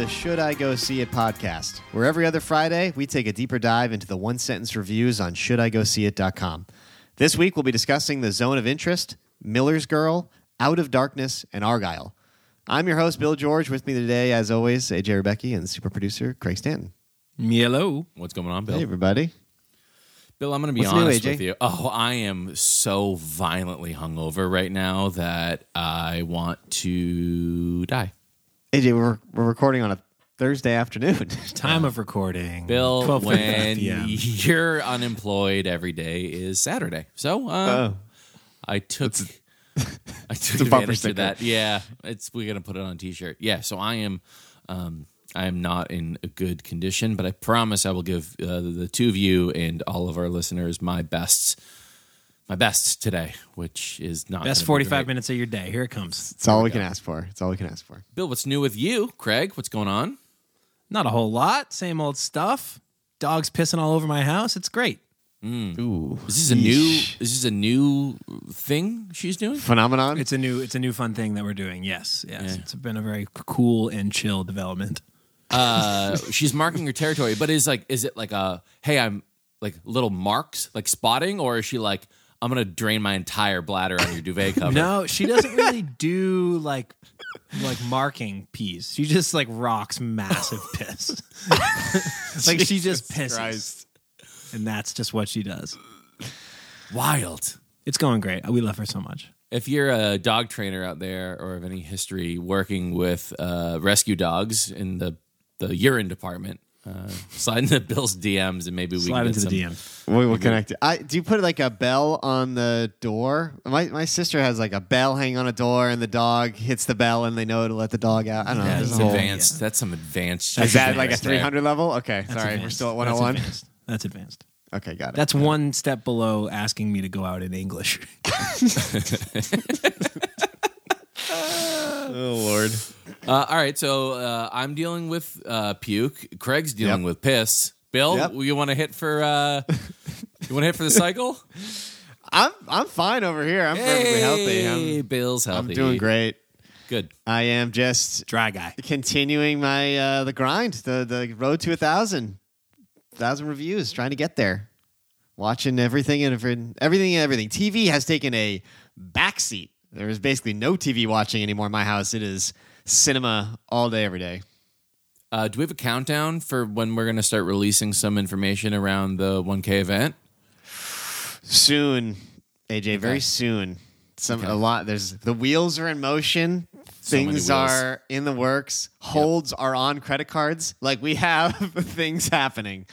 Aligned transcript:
the 0.00 0.08
Should 0.08 0.38
I 0.38 0.54
Go 0.54 0.76
See 0.76 1.02
It 1.02 1.10
podcast, 1.10 1.80
where 1.92 2.06
every 2.06 2.24
other 2.24 2.40
Friday 2.40 2.90
we 2.96 3.06
take 3.06 3.26
a 3.26 3.34
deeper 3.34 3.58
dive 3.58 3.92
into 3.92 4.06
the 4.06 4.16
one 4.16 4.38
sentence 4.38 4.74
reviews 4.74 5.20
on 5.20 5.34
ShouldIGoSeeIt.com. 5.34 6.66
This 7.16 7.36
week 7.36 7.54
we'll 7.54 7.64
be 7.64 7.70
discussing 7.70 8.22
The 8.22 8.32
Zone 8.32 8.56
of 8.56 8.66
Interest, 8.66 9.18
Miller's 9.42 9.84
Girl, 9.84 10.30
Out 10.58 10.78
of 10.78 10.90
Darkness, 10.90 11.44
and 11.52 11.62
Argylle. 11.62 12.12
I'm 12.66 12.88
your 12.88 12.96
host, 12.96 13.20
Bill 13.20 13.36
George. 13.36 13.68
With 13.68 13.86
me 13.86 13.92
today, 13.92 14.32
as 14.32 14.50
always, 14.50 14.86
AJ 14.86 15.16
Rebecca 15.16 15.48
and 15.48 15.68
super 15.68 15.90
producer 15.90 16.34
Craig 16.40 16.56
Stanton. 16.56 16.94
Hello. 17.38 18.06
What's 18.16 18.32
going 18.32 18.48
on, 18.48 18.64
Bill? 18.64 18.78
Hey, 18.78 18.82
everybody. 18.82 19.32
Bill, 20.38 20.54
I'm 20.54 20.62
going 20.62 20.74
to 20.74 20.80
be 20.80 20.86
What's 20.86 20.94
honest 20.94 21.24
AJ? 21.24 21.30
with 21.32 21.40
you. 21.42 21.54
Oh, 21.60 21.90
I 21.92 22.14
am 22.14 22.56
so 22.56 23.16
violently 23.16 23.92
hungover 23.92 24.50
right 24.50 24.72
now 24.72 25.10
that 25.10 25.64
I 25.74 26.22
want 26.22 26.70
to 26.70 27.84
die. 27.84 28.14
AJ, 28.72 28.96
we're, 28.96 29.18
we're 29.32 29.44
recording 29.44 29.82
on 29.82 29.90
a 29.90 29.98
Thursday 30.38 30.74
afternoon. 30.74 31.16
Time 31.54 31.84
of 31.84 31.98
recording. 31.98 32.66
Bill, 32.66 33.02
12:45 33.02 33.24
when 33.24 33.76
PM. 33.76 34.04
you're 34.08 34.82
unemployed, 34.82 35.66
every 35.66 35.92
day 35.92 36.22
is 36.22 36.60
Saturday. 36.60 37.06
So 37.14 37.48
uh, 37.48 37.52
Oh. 37.92 37.96
I 38.66 38.78
took 38.78 39.14
I 40.30 40.34
took 40.34 40.60
a 40.60 40.64
bumper 40.70 40.76
advantage 40.92 40.98
sticker. 40.98 41.10
of 41.10 41.16
that. 41.16 41.40
Yeah, 41.40 41.80
it's 42.04 42.32
we're 42.32 42.46
gonna 42.46 42.60
put 42.60 42.76
it 42.76 42.82
on 42.82 42.92
a 42.92 42.96
t-shirt. 42.96 43.38
Yeah, 43.40 43.60
so 43.60 43.76
I 43.78 43.94
am 43.96 44.20
um, 44.68 45.06
I 45.34 45.46
am 45.46 45.60
not 45.62 45.90
in 45.90 46.18
a 46.22 46.28
good 46.28 46.62
condition, 46.62 47.16
but 47.16 47.26
I 47.26 47.32
promise 47.32 47.84
I 47.84 47.90
will 47.90 48.02
give 48.02 48.36
uh, 48.40 48.60
the 48.60 48.88
two 48.90 49.08
of 49.08 49.16
you 49.16 49.50
and 49.50 49.82
all 49.82 50.08
of 50.08 50.16
our 50.16 50.28
listeners 50.28 50.80
my 50.80 51.02
best 51.02 51.58
my 52.50 52.56
best 52.56 53.00
today, 53.00 53.32
which 53.54 54.00
is 54.00 54.28
not 54.28 54.42
Best 54.42 54.64
45 54.64 55.06
minutes 55.06 55.30
of 55.30 55.36
your 55.36 55.46
day. 55.46 55.70
Here 55.70 55.84
it 55.84 55.90
comes. 55.90 56.32
It's 56.32 56.48
all 56.48 56.64
we 56.64 56.70
can 56.72 56.80
ask 56.80 57.00
for. 57.00 57.28
It's 57.30 57.40
all 57.40 57.48
we 57.48 57.56
can 57.56 57.68
ask 57.68 57.84
for. 57.86 58.02
Bill, 58.16 58.26
what's 58.28 58.44
new 58.44 58.60
with 58.60 58.76
you, 58.76 59.12
Craig? 59.18 59.52
What's 59.54 59.68
going 59.68 59.86
on? 59.86 60.18
Not 60.90 61.06
a 61.06 61.10
whole 61.10 61.30
lot. 61.30 61.72
Same 61.72 62.00
old 62.00 62.16
stuff. 62.16 62.80
Dogs 63.20 63.50
pissing 63.50 63.78
all 63.78 63.92
over 63.94 64.08
my 64.08 64.22
house. 64.22 64.56
It's 64.56 64.68
great. 64.68 64.98
Ooh. 65.44 66.18
Is 66.26 66.48
this 66.48 66.50
a 66.50 66.60
new 66.60 66.98
is 67.20 67.40
this 67.40 67.44
a 67.44 67.52
new 67.52 68.18
thing 68.50 69.10
she's 69.12 69.36
doing? 69.36 69.56
phenomenon? 69.56 70.18
It's 70.18 70.32
a 70.32 70.38
new 70.38 70.60
it's 70.60 70.74
a 70.74 70.80
new 70.80 70.92
fun 70.92 71.14
thing 71.14 71.34
that 71.34 71.44
we're 71.44 71.54
doing. 71.54 71.84
Yes. 71.84 72.26
Yes. 72.28 72.56
It's 72.56 72.74
been 72.74 72.96
a 72.96 73.00
very 73.00 73.28
cool 73.32 73.88
and 73.88 74.10
chill 74.12 74.42
development. 74.42 75.02
uh 75.50 76.16
she's 76.32 76.52
marking 76.52 76.84
her 76.86 76.92
territory 76.92 77.34
but 77.36 77.48
is 77.48 77.66
like 77.68 77.84
is 77.88 78.04
it 78.04 78.16
like 78.16 78.30
a 78.32 78.62
hey 78.82 79.00
i'm 79.00 79.20
like 79.60 79.74
little 79.84 80.10
marks 80.10 80.70
like 80.74 80.86
spotting 80.86 81.40
or 81.40 81.58
is 81.58 81.64
she 81.64 81.76
like 81.78 82.02
i'm 82.42 82.48
gonna 82.48 82.64
drain 82.64 83.02
my 83.02 83.14
entire 83.14 83.62
bladder 83.62 84.00
on 84.00 84.12
your 84.12 84.22
duvet 84.22 84.54
cover 84.54 84.72
No, 84.72 85.06
she 85.06 85.26
doesn't 85.26 85.54
really 85.54 85.82
do 85.82 86.58
like 86.58 86.94
like 87.62 87.78
marking 87.88 88.46
peas. 88.52 88.92
She 88.94 89.04
just 89.04 89.34
like 89.34 89.48
rocks 89.50 89.98
massive 90.00 90.60
piss. 90.74 91.20
like 92.46 92.60
she 92.60 92.78
just 92.78 93.10
pisses. 93.10 93.36
Christ. 93.36 93.86
And 94.52 94.66
that's 94.66 94.92
just 94.94 95.12
what 95.12 95.28
she 95.28 95.42
does. 95.42 95.76
wild 96.94 97.58
It's 97.86 97.98
going 97.98 98.20
great. 98.20 98.48
We 98.48 98.60
love 98.60 98.78
her 98.78 98.86
so 98.86 99.00
much. 99.00 99.30
if 99.50 99.66
you're 99.68 99.90
a 99.90 100.18
dog 100.18 100.48
trainer 100.48 100.84
out 100.84 100.98
there 101.00 101.36
or 101.40 101.54
have 101.54 101.64
any 101.64 101.80
history 101.80 102.38
working 102.38 102.94
with 102.94 103.32
uh 103.38 103.78
rescue 103.80 104.16
dogs 104.16 104.70
in 104.70 104.98
the 104.98 105.16
the 105.58 105.76
urine 105.76 106.08
department 106.08 106.60
uh 106.86 107.06
slide 107.30 107.58
into 107.64 107.78
bill's 107.78 108.16
dms 108.16 108.66
and 108.66 108.74
maybe 108.74 108.96
we 108.96 109.02
Slide 109.02 109.18
can 109.18 109.26
into 109.28 109.40
get 109.40 109.50
the 109.50 109.74
some, 109.74 110.14
DM. 110.14 110.16
We 110.18 110.26
will 110.26 110.38
connect 110.38 110.70
it. 110.70 110.78
I, 110.80 110.96
do 110.96 111.16
you 111.18 111.22
put 111.22 111.40
like 111.42 111.60
a 111.60 111.68
bell 111.68 112.18
on 112.22 112.54
the 112.54 112.90
door? 113.00 113.54
My 113.66 113.84
my 113.88 114.06
sister 114.06 114.40
has 114.40 114.58
like 114.58 114.72
a 114.72 114.80
bell 114.80 115.14
hanging 115.14 115.36
on 115.36 115.46
a 115.46 115.52
door, 115.52 115.88
and 115.90 116.00
the 116.00 116.06
dog 116.06 116.54
hits 116.56 116.86
the 116.86 116.94
bell, 116.94 117.26
and 117.26 117.36
they 117.36 117.44
know 117.44 117.68
to 117.68 117.74
let 117.74 117.90
the 117.90 117.98
dog 117.98 118.26
out. 118.28 118.46
I 118.46 118.54
don't 118.54 118.64
know. 118.64 118.70
yeah, 118.70 118.76
There's 118.78 118.90
it's 118.92 118.98
a 118.98 119.02
whole- 119.02 119.12
advanced 119.12 119.60
that's 119.60 119.78
some 119.78 119.92
advanced 119.92 120.58
Is 120.58 120.72
that 120.72 120.96
like 120.96 121.10
a 121.10 121.14
advanced 121.14 121.22
there. 121.24 121.32
300 121.34 121.62
level? 121.62 121.92
Okay, 121.92 122.24
That's 122.26 122.32
sorry, 122.32 122.44
we're 122.52 122.54
advanced. 122.54 122.76
still 122.76 122.90
at 123.02 123.04
That's 123.04 123.20
101. 123.20 123.36
advanced. 123.36 123.66
That's 123.86 124.04
advanced. 124.06 124.44
Okay, 124.72 124.94
got 124.94 125.10
it. 125.10 125.16
That's 125.16 125.34
one 125.34 125.72
step 125.74 126.02
below 126.04 126.48
asking 126.48 126.92
me 126.92 127.02
to 127.02 127.08
go 127.08 127.24
out 127.24 127.42
in 127.42 127.52
English. 127.52 128.00
oh 131.30 132.42
lord. 132.48 132.72
Uh, 133.26 133.46
all 133.48 133.56
right, 133.56 133.76
so 133.76 134.12
uh, 134.12 134.48
I'm 134.52 134.74
dealing 134.74 135.08
with 135.08 135.40
uh, 135.46 135.74
puke. 135.74 136.38
Craig's 136.38 136.72
dealing 136.74 137.02
Yep. 137.02 137.06
with 137.06 137.20
piss. 137.20 137.72
Bill, 137.92 138.16
Yep. 138.16 138.32
you 138.34 138.54
want 138.56 138.70
to 138.70 138.74
hit 138.74 138.94
for 138.94 139.22
uh, 139.22 139.62
you 140.48 140.54
want 140.54 140.62
to 140.62 140.66
hit 140.66 140.76
for 140.76 140.84
the 140.84 140.90
cycle? 140.90 141.36
I'm 142.32 142.52
I'm 142.68 142.86
fine 142.86 143.24
over 143.24 143.44
here. 143.44 143.66
I'm 143.66 143.76
perfectly 143.76 144.20
healthy. 144.20 144.44
Hey, 144.62 144.98
I'm, 145.00 145.06
Bill's 145.06 145.46
I'm 145.48 145.54
healthy. 145.54 145.74
doing 145.74 145.96
great. 145.98 146.36
Good. 146.88 147.12
I 147.26 147.42
am 147.42 147.72
just 147.72 148.26
Dry 148.26 148.50
guy. 148.50 148.74
continuing 148.82 149.60
my 149.60 149.96
uh, 149.98 150.24
the 150.24 150.32
grind, 150.32 150.74
the 150.74 151.04
the 151.04 151.34
road 151.34 151.60
to 151.60 151.72
a 151.72 151.76
thousand, 151.76 152.38
thousand 153.16 153.48
reviews, 153.48 153.92
trying 153.92 154.10
to 154.10 154.16
get 154.16 154.36
there. 154.36 154.68
Watching 155.36 155.78
everything 155.78 156.22
and 156.22 156.34
everything, 156.34 156.74
everything 156.80 157.14
and 157.16 157.22
everything. 157.22 157.48
TV 157.48 157.86
has 157.88 158.04
taken 158.04 158.34
a 158.34 158.62
backseat. 159.00 159.70
There 159.92 160.08
is 160.08 160.18
basically 160.18 160.52
no 160.52 160.74
TV 160.74 161.06
watching 161.06 161.42
anymore 161.42 161.66
in 161.66 161.72
my 161.72 161.84
house. 161.84 162.12
It 162.14 162.22
is 162.22 162.52
cinema 162.84 163.58
all 163.68 163.90
day, 163.90 164.04
every 164.04 164.18
day. 164.18 164.42
Uh, 165.32 165.46
do 165.46 165.58
we 165.58 165.62
have 165.62 165.70
a 165.70 165.74
countdown 165.74 166.40
for 166.40 166.64
when 166.64 166.96
we're 166.96 167.04
going 167.04 167.16
to 167.16 167.22
start 167.22 167.44
releasing 167.44 167.92
some 167.92 168.18
information 168.18 168.74
around 168.74 169.16
the 169.16 169.42
1K 169.42 169.80
event? 169.80 170.14
Soon, 171.42 172.16
AJ, 172.68 172.98
very 172.98 173.20
soon. 173.20 173.76
Some 174.16 174.44
a 174.44 174.54
lot. 174.54 174.84
There's 174.84 175.12
the 175.12 175.32
wheels 175.32 175.78
are 175.78 175.88
in 175.88 175.98
motion. 175.98 176.68
many 176.74 176.84
Things 177.00 177.48
are 177.48 178.02
in 178.10 178.24
the 178.24 178.32
works. 178.32 178.90
Holds 179.00 179.54
are 179.54 179.74
on 179.74 180.00
credit 180.00 180.28
cards. 180.28 180.74
Like 180.82 181.00
we 181.00 181.14
have 181.14 181.56
things 181.74 182.28
happening. 182.28 182.86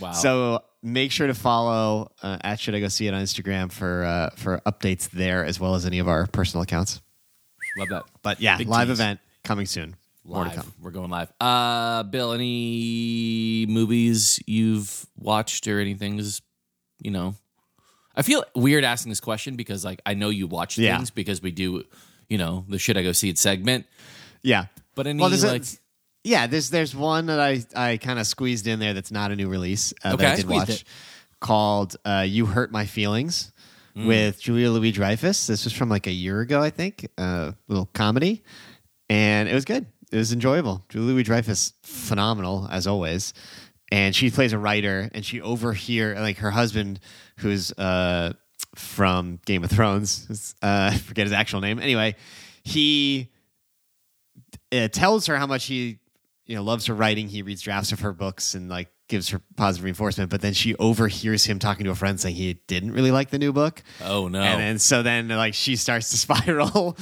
Wow. 0.00 0.12
So 0.12 0.64
make 0.82 1.12
sure 1.12 1.26
to 1.26 1.34
follow 1.34 2.12
uh, 2.22 2.38
at 2.40 2.60
Should 2.60 2.74
I 2.74 2.80
Go 2.80 2.88
See 2.88 3.06
It 3.06 3.12
on 3.12 3.22
Instagram 3.22 3.70
for 3.70 4.04
uh, 4.04 4.30
for 4.36 4.62
updates 4.64 5.10
there 5.10 5.44
as 5.44 5.60
well 5.60 5.74
as 5.74 5.84
any 5.84 5.98
of 5.98 6.08
our 6.08 6.26
personal 6.26 6.62
accounts. 6.62 7.02
love 7.76 7.88
that. 7.90 8.04
But 8.22 8.40
yeah, 8.40 8.56
Big 8.56 8.68
live 8.68 8.88
event 8.88 9.20
coming 9.44 9.66
soon. 9.66 9.96
More 10.24 10.44
to 10.44 10.50
Live. 10.50 10.56
come. 10.58 10.72
We're 10.80 10.90
going 10.90 11.10
live. 11.10 11.32
Uh, 11.40 12.02
Bill, 12.04 12.32
any 12.32 13.66
movies 13.68 14.38
you've 14.46 15.06
watched 15.16 15.66
or 15.66 15.80
anything? 15.80 16.18
Is 16.18 16.42
you 17.02 17.10
know, 17.10 17.34
I 18.14 18.22
feel 18.22 18.44
weird 18.54 18.84
asking 18.84 19.10
this 19.10 19.20
question 19.20 19.56
because 19.56 19.84
like 19.84 20.00
I 20.04 20.14
know 20.14 20.28
you 20.28 20.46
watch 20.46 20.76
Yeah. 20.78 20.96
things 20.96 21.10
because 21.10 21.40
we 21.42 21.50
do, 21.50 21.84
you 22.28 22.38
know, 22.38 22.64
the 22.68 22.78
should 22.78 22.96
I 22.98 23.02
go 23.02 23.12
see 23.12 23.28
it 23.28 23.38
segment. 23.38 23.86
Yeah. 24.42 24.66
But 24.94 25.06
any 25.06 25.20
Well, 25.20 25.30
there's 25.30 25.44
a- 25.44 25.52
like 25.52 25.64
Yeah, 26.22 26.46
there's 26.46 26.68
there's 26.70 26.94
one 26.94 27.26
that 27.26 27.40
I 27.40 27.64
I 27.74 27.96
kind 27.96 28.18
of 28.18 28.26
squeezed 28.26 28.66
in 28.66 28.78
there 28.78 28.92
that's 28.92 29.10
not 29.10 29.30
a 29.32 29.36
new 29.36 29.48
release 29.48 29.94
uh, 30.04 30.16
that 30.16 30.32
I 30.32 30.36
did 30.36 30.42
Squeezed 30.42 30.68
watch 30.68 30.80
it. 30.82 30.84
called 31.40 31.96
uh, 32.04 32.26
"You 32.28 32.44
Hurt 32.46 32.70
My 32.70 32.84
Feelings" 32.86 33.52
Mm. 33.96 34.06
with 34.06 34.40
Julia 34.40 34.70
Louis 34.70 34.92
Dreyfus. 34.92 35.48
This 35.48 35.64
was 35.64 35.72
from 35.72 35.88
like 35.88 36.06
a 36.06 36.12
year 36.12 36.40
ago, 36.42 36.62
I 36.62 36.70
think. 36.70 37.08
A 37.18 37.54
little 37.66 37.86
comedy, 37.86 38.44
and 39.10 39.48
it 39.48 39.54
was 39.54 39.66
good. 39.66 39.84
It 40.10 40.16
was 40.16 40.32
enjoyable. 40.32 40.82
Julia 40.88 41.08
Louis 41.12 41.22
Dreyfus, 41.24 41.74
phenomenal 41.82 42.66
as 42.70 42.86
always, 42.86 43.34
and 43.92 44.14
she 44.14 44.30
plays 44.30 44.52
a 44.52 44.58
writer, 44.58 45.10
and 45.12 45.26
she 45.26 45.40
overhear 45.42 46.18
like 46.18 46.38
her 46.38 46.50
husband, 46.50 47.00
who's 47.38 47.72
uh, 47.72 48.32
from 48.76 49.40
Game 49.44 49.64
of 49.64 49.70
Thrones. 49.70 50.54
Uh, 50.62 50.66
I 50.94 50.98
forget 50.98 51.26
his 51.26 51.32
actual 51.32 51.60
name. 51.60 51.78
Anyway, 51.80 52.16
he 52.62 53.30
uh, 54.72 54.88
tells 54.88 55.26
her 55.26 55.36
how 55.36 55.46
much 55.46 55.66
he 55.66 55.98
you 56.46 56.56
know 56.56 56.62
loves 56.62 56.86
her 56.86 56.94
writing 56.94 57.28
he 57.28 57.42
reads 57.42 57.62
drafts 57.62 57.92
of 57.92 58.00
her 58.00 58.12
books 58.12 58.54
and 58.54 58.68
like 58.68 58.88
gives 59.08 59.28
her 59.28 59.40
positive 59.56 59.84
reinforcement 59.84 60.30
but 60.30 60.40
then 60.40 60.52
she 60.52 60.74
overhears 60.76 61.44
him 61.44 61.58
talking 61.60 61.84
to 61.84 61.90
a 61.90 61.94
friend 61.94 62.20
saying 62.20 62.34
he 62.34 62.54
didn't 62.66 62.92
really 62.92 63.10
like 63.12 63.30
the 63.30 63.38
new 63.38 63.52
book 63.52 63.82
oh 64.04 64.26
no, 64.28 64.40
and 64.40 64.60
then 64.60 64.78
so 64.78 65.02
then 65.02 65.28
like 65.28 65.54
she 65.54 65.76
starts 65.76 66.10
to 66.10 66.16
spiral 66.16 66.96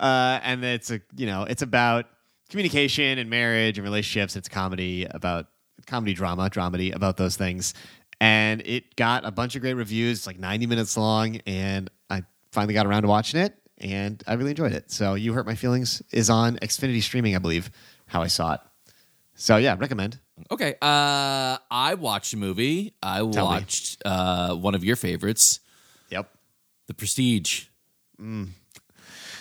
uh, 0.00 0.40
and 0.42 0.64
it's 0.64 0.90
a 0.90 1.00
you 1.16 1.26
know 1.26 1.44
it's 1.44 1.62
about 1.62 2.06
communication 2.50 3.18
and 3.18 3.28
marriage 3.28 3.78
and 3.78 3.84
relationships 3.84 4.36
it's 4.36 4.48
comedy 4.48 5.06
about 5.10 5.46
comedy 5.86 6.14
drama 6.14 6.48
dramedy 6.48 6.94
about 6.94 7.16
those 7.16 7.36
things 7.36 7.74
and 8.20 8.62
it 8.64 8.96
got 8.96 9.24
a 9.24 9.30
bunch 9.30 9.56
of 9.56 9.62
great 9.62 9.74
reviews 9.74 10.18
it's 10.18 10.26
like 10.26 10.38
90 10.38 10.66
minutes 10.66 10.96
long 10.96 11.36
and 11.46 11.90
i 12.08 12.22
finally 12.52 12.74
got 12.74 12.86
around 12.86 13.02
to 13.02 13.08
watching 13.08 13.40
it 13.40 13.54
and 13.78 14.22
i 14.26 14.34
really 14.34 14.50
enjoyed 14.50 14.72
it 14.72 14.90
so 14.90 15.14
you 15.14 15.32
hurt 15.32 15.44
my 15.46 15.54
feelings 15.54 16.02
is 16.12 16.30
on 16.30 16.56
xfinity 16.58 17.02
streaming 17.02 17.34
i 17.34 17.38
believe 17.38 17.70
how 18.06 18.22
i 18.22 18.26
saw 18.26 18.54
it 18.54 18.60
so 19.34 19.56
yeah 19.56 19.76
recommend 19.78 20.18
okay. 20.50 20.74
Uh, 20.82 21.56
I 21.70 21.94
watched 21.98 22.34
a 22.34 22.36
movie. 22.36 22.94
I 23.02 23.22
me. 23.22 23.42
watched 23.42 24.02
uh 24.04 24.54
one 24.54 24.74
of 24.74 24.84
your 24.84 24.96
favorites, 24.96 25.60
yep 26.10 26.30
The 26.88 26.94
Prestige. 26.94 27.66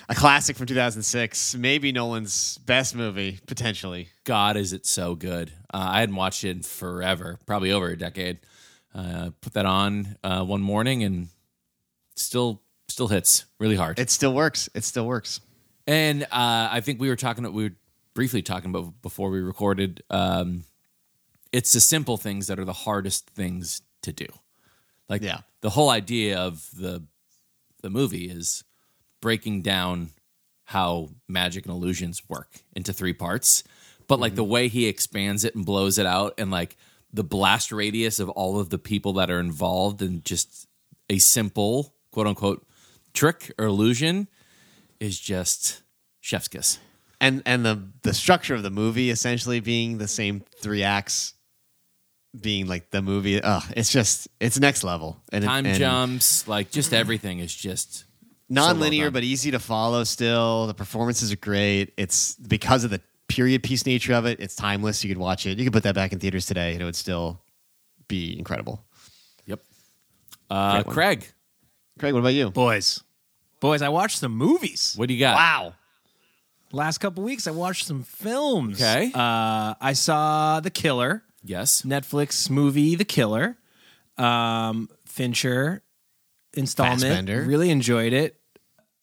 A 0.09 0.15
classic 0.15 0.55
from 0.55 0.65
2006 0.67 1.55
maybe 1.55 1.91
nolan's 1.91 2.57
best 2.59 2.95
movie 2.95 3.39
potentially 3.47 4.09
God, 4.23 4.57
is 4.57 4.73
it 4.73 4.87
so 4.87 5.13
good? 5.13 5.51
Uh, 5.71 5.85
I 5.91 5.99
hadn't 5.99 6.15
watched 6.15 6.43
it 6.43 6.49
in 6.49 6.63
forever, 6.63 7.37
probably 7.45 7.71
over 7.71 7.89
a 7.89 7.95
decade. 7.97 8.39
Uh, 8.93 9.29
put 9.39 9.53
that 9.53 9.67
on 9.67 10.15
uh, 10.23 10.43
one 10.43 10.61
morning 10.61 11.03
and 11.03 11.27
still 12.15 12.61
still 12.87 13.07
hits 13.07 13.45
really 13.59 13.75
hard. 13.75 13.99
it 13.99 14.09
still 14.09 14.33
works 14.33 14.67
it 14.73 14.83
still 14.83 15.05
works 15.05 15.41
and 15.87 16.23
uh, 16.23 16.69
I 16.71 16.81
think 16.81 16.99
we 16.99 17.09
were 17.09 17.15
talking. 17.15 17.43
We 17.53 17.65
were 17.65 17.75
briefly 18.15 18.41
talking 18.41 18.71
about 18.71 18.99
before 19.03 19.29
we 19.29 19.39
recorded. 19.41 20.01
Um, 20.09 20.63
it's 21.51 21.73
the 21.73 21.79
simple 21.81 22.17
things 22.17 22.47
that 22.47 22.57
are 22.57 22.65
the 22.65 22.73
hardest 22.73 23.29
things 23.29 23.83
to 24.01 24.11
do. 24.11 24.25
Like 25.07 25.21
Yeah. 25.21 25.41
the 25.61 25.69
whole 25.69 25.91
idea 25.91 26.39
of 26.39 26.67
the 26.75 27.03
the 27.83 27.91
movie 27.91 28.25
is 28.31 28.63
breaking 29.25 29.63
down 29.63 30.11
how 30.65 31.09
magic 31.27 31.65
and 31.65 31.73
illusions 31.73 32.21
work 32.29 32.47
into 32.75 32.93
three 32.93 33.11
parts. 33.13 33.63
But 34.07 34.19
like 34.19 34.35
the 34.35 34.43
way 34.43 34.67
he 34.67 34.85
expands 34.85 35.43
it 35.43 35.55
and 35.55 35.65
blows 35.65 35.97
it 35.97 36.05
out 36.05 36.35
and 36.37 36.51
like 36.51 36.77
the 37.11 37.23
blast 37.23 37.71
radius 37.71 38.19
of 38.19 38.29
all 38.29 38.59
of 38.59 38.69
the 38.69 38.77
people 38.77 39.13
that 39.13 39.31
are 39.31 39.39
involved 39.39 40.03
in 40.03 40.21
just 40.23 40.67
a 41.09 41.17
simple 41.17 41.95
quote 42.11 42.27
unquote 42.27 42.67
trick 43.15 43.51
or 43.57 43.65
illusion 43.65 44.27
is 44.99 45.19
just 45.19 45.81
chef's 46.21 46.47
kiss. 46.47 46.77
and 47.19 47.41
and 47.47 47.65
the 47.65 47.81
the 48.03 48.13
structure 48.13 48.53
of 48.53 48.61
the 48.61 48.69
movie 48.69 49.09
essentially 49.09 49.59
being 49.59 49.97
the 49.97 50.07
same 50.07 50.43
three 50.61 50.83
acts 50.83 51.33
being 52.39 52.67
like 52.67 52.91
the 52.91 53.01
movie 53.01 53.41
uh 53.41 53.61
it's 53.75 53.91
just 53.91 54.27
it's 54.39 54.59
next 54.59 54.83
level 54.83 55.17
and 55.31 55.43
it- 55.43 55.47
Time 55.47 55.65
and 55.65 55.77
jumps, 55.79 56.47
like 56.47 56.69
just 56.69 56.93
everything 56.93 57.39
is 57.39 57.53
just 57.55 58.04
non-linear 58.49 59.05
done. 59.05 59.13
but 59.13 59.23
easy 59.23 59.51
to 59.51 59.59
follow 59.59 60.03
still 60.03 60.67
the 60.67 60.73
performances 60.73 61.31
are 61.31 61.37
great 61.37 61.93
it's 61.97 62.35
because 62.35 62.83
of 62.83 62.91
the 62.91 63.01
period 63.27 63.63
piece 63.63 63.85
nature 63.85 64.13
of 64.13 64.25
it 64.25 64.39
it's 64.39 64.55
timeless 64.55 65.03
you 65.03 65.09
could 65.09 65.17
watch 65.17 65.45
it 65.47 65.57
you 65.57 65.63
could 65.65 65.73
put 65.73 65.83
that 65.83 65.95
back 65.95 66.13
in 66.13 66.19
theaters 66.19 66.45
today 66.45 66.73
and 66.73 66.81
it 66.81 66.85
would 66.85 66.95
still 66.95 67.41
be 68.07 68.37
incredible 68.37 68.83
yep. 69.45 69.59
Uh, 70.49 70.83
Craig, 70.83 71.25
craig 71.99 72.13
what 72.13 72.19
about 72.19 72.33
you 72.33 72.51
Boys, 72.51 73.01
boys, 73.59 73.81
I 73.81 73.89
watched 73.89 74.19
some 74.19 74.31
movies. 74.33 74.93
what 74.95 75.07
do 75.07 75.13
you 75.15 75.19
got? 75.19 75.35
wow 75.35 75.73
Last 76.71 76.97
couple 76.97 77.23
weeks, 77.23 77.47
I 77.47 77.51
watched 77.51 77.85
some 77.85 78.03
films. 78.03 78.81
Okay. 78.81 79.09
Uh, 79.13 79.75
I 79.79 79.93
saw 79.93 80.59
The 80.59 80.69
Killer, 80.71 81.23
Yes. 81.41 81.83
Netflix 81.83 82.49
movie 82.49 82.95
The 82.95 83.05
Killer. 83.05 83.57
Um, 84.17 84.89
Fincher 85.05 85.83
installment. 86.55 87.01
Fassbender. 87.01 87.41
Really 87.41 87.69
enjoyed 87.69 88.13
it. 88.13 88.39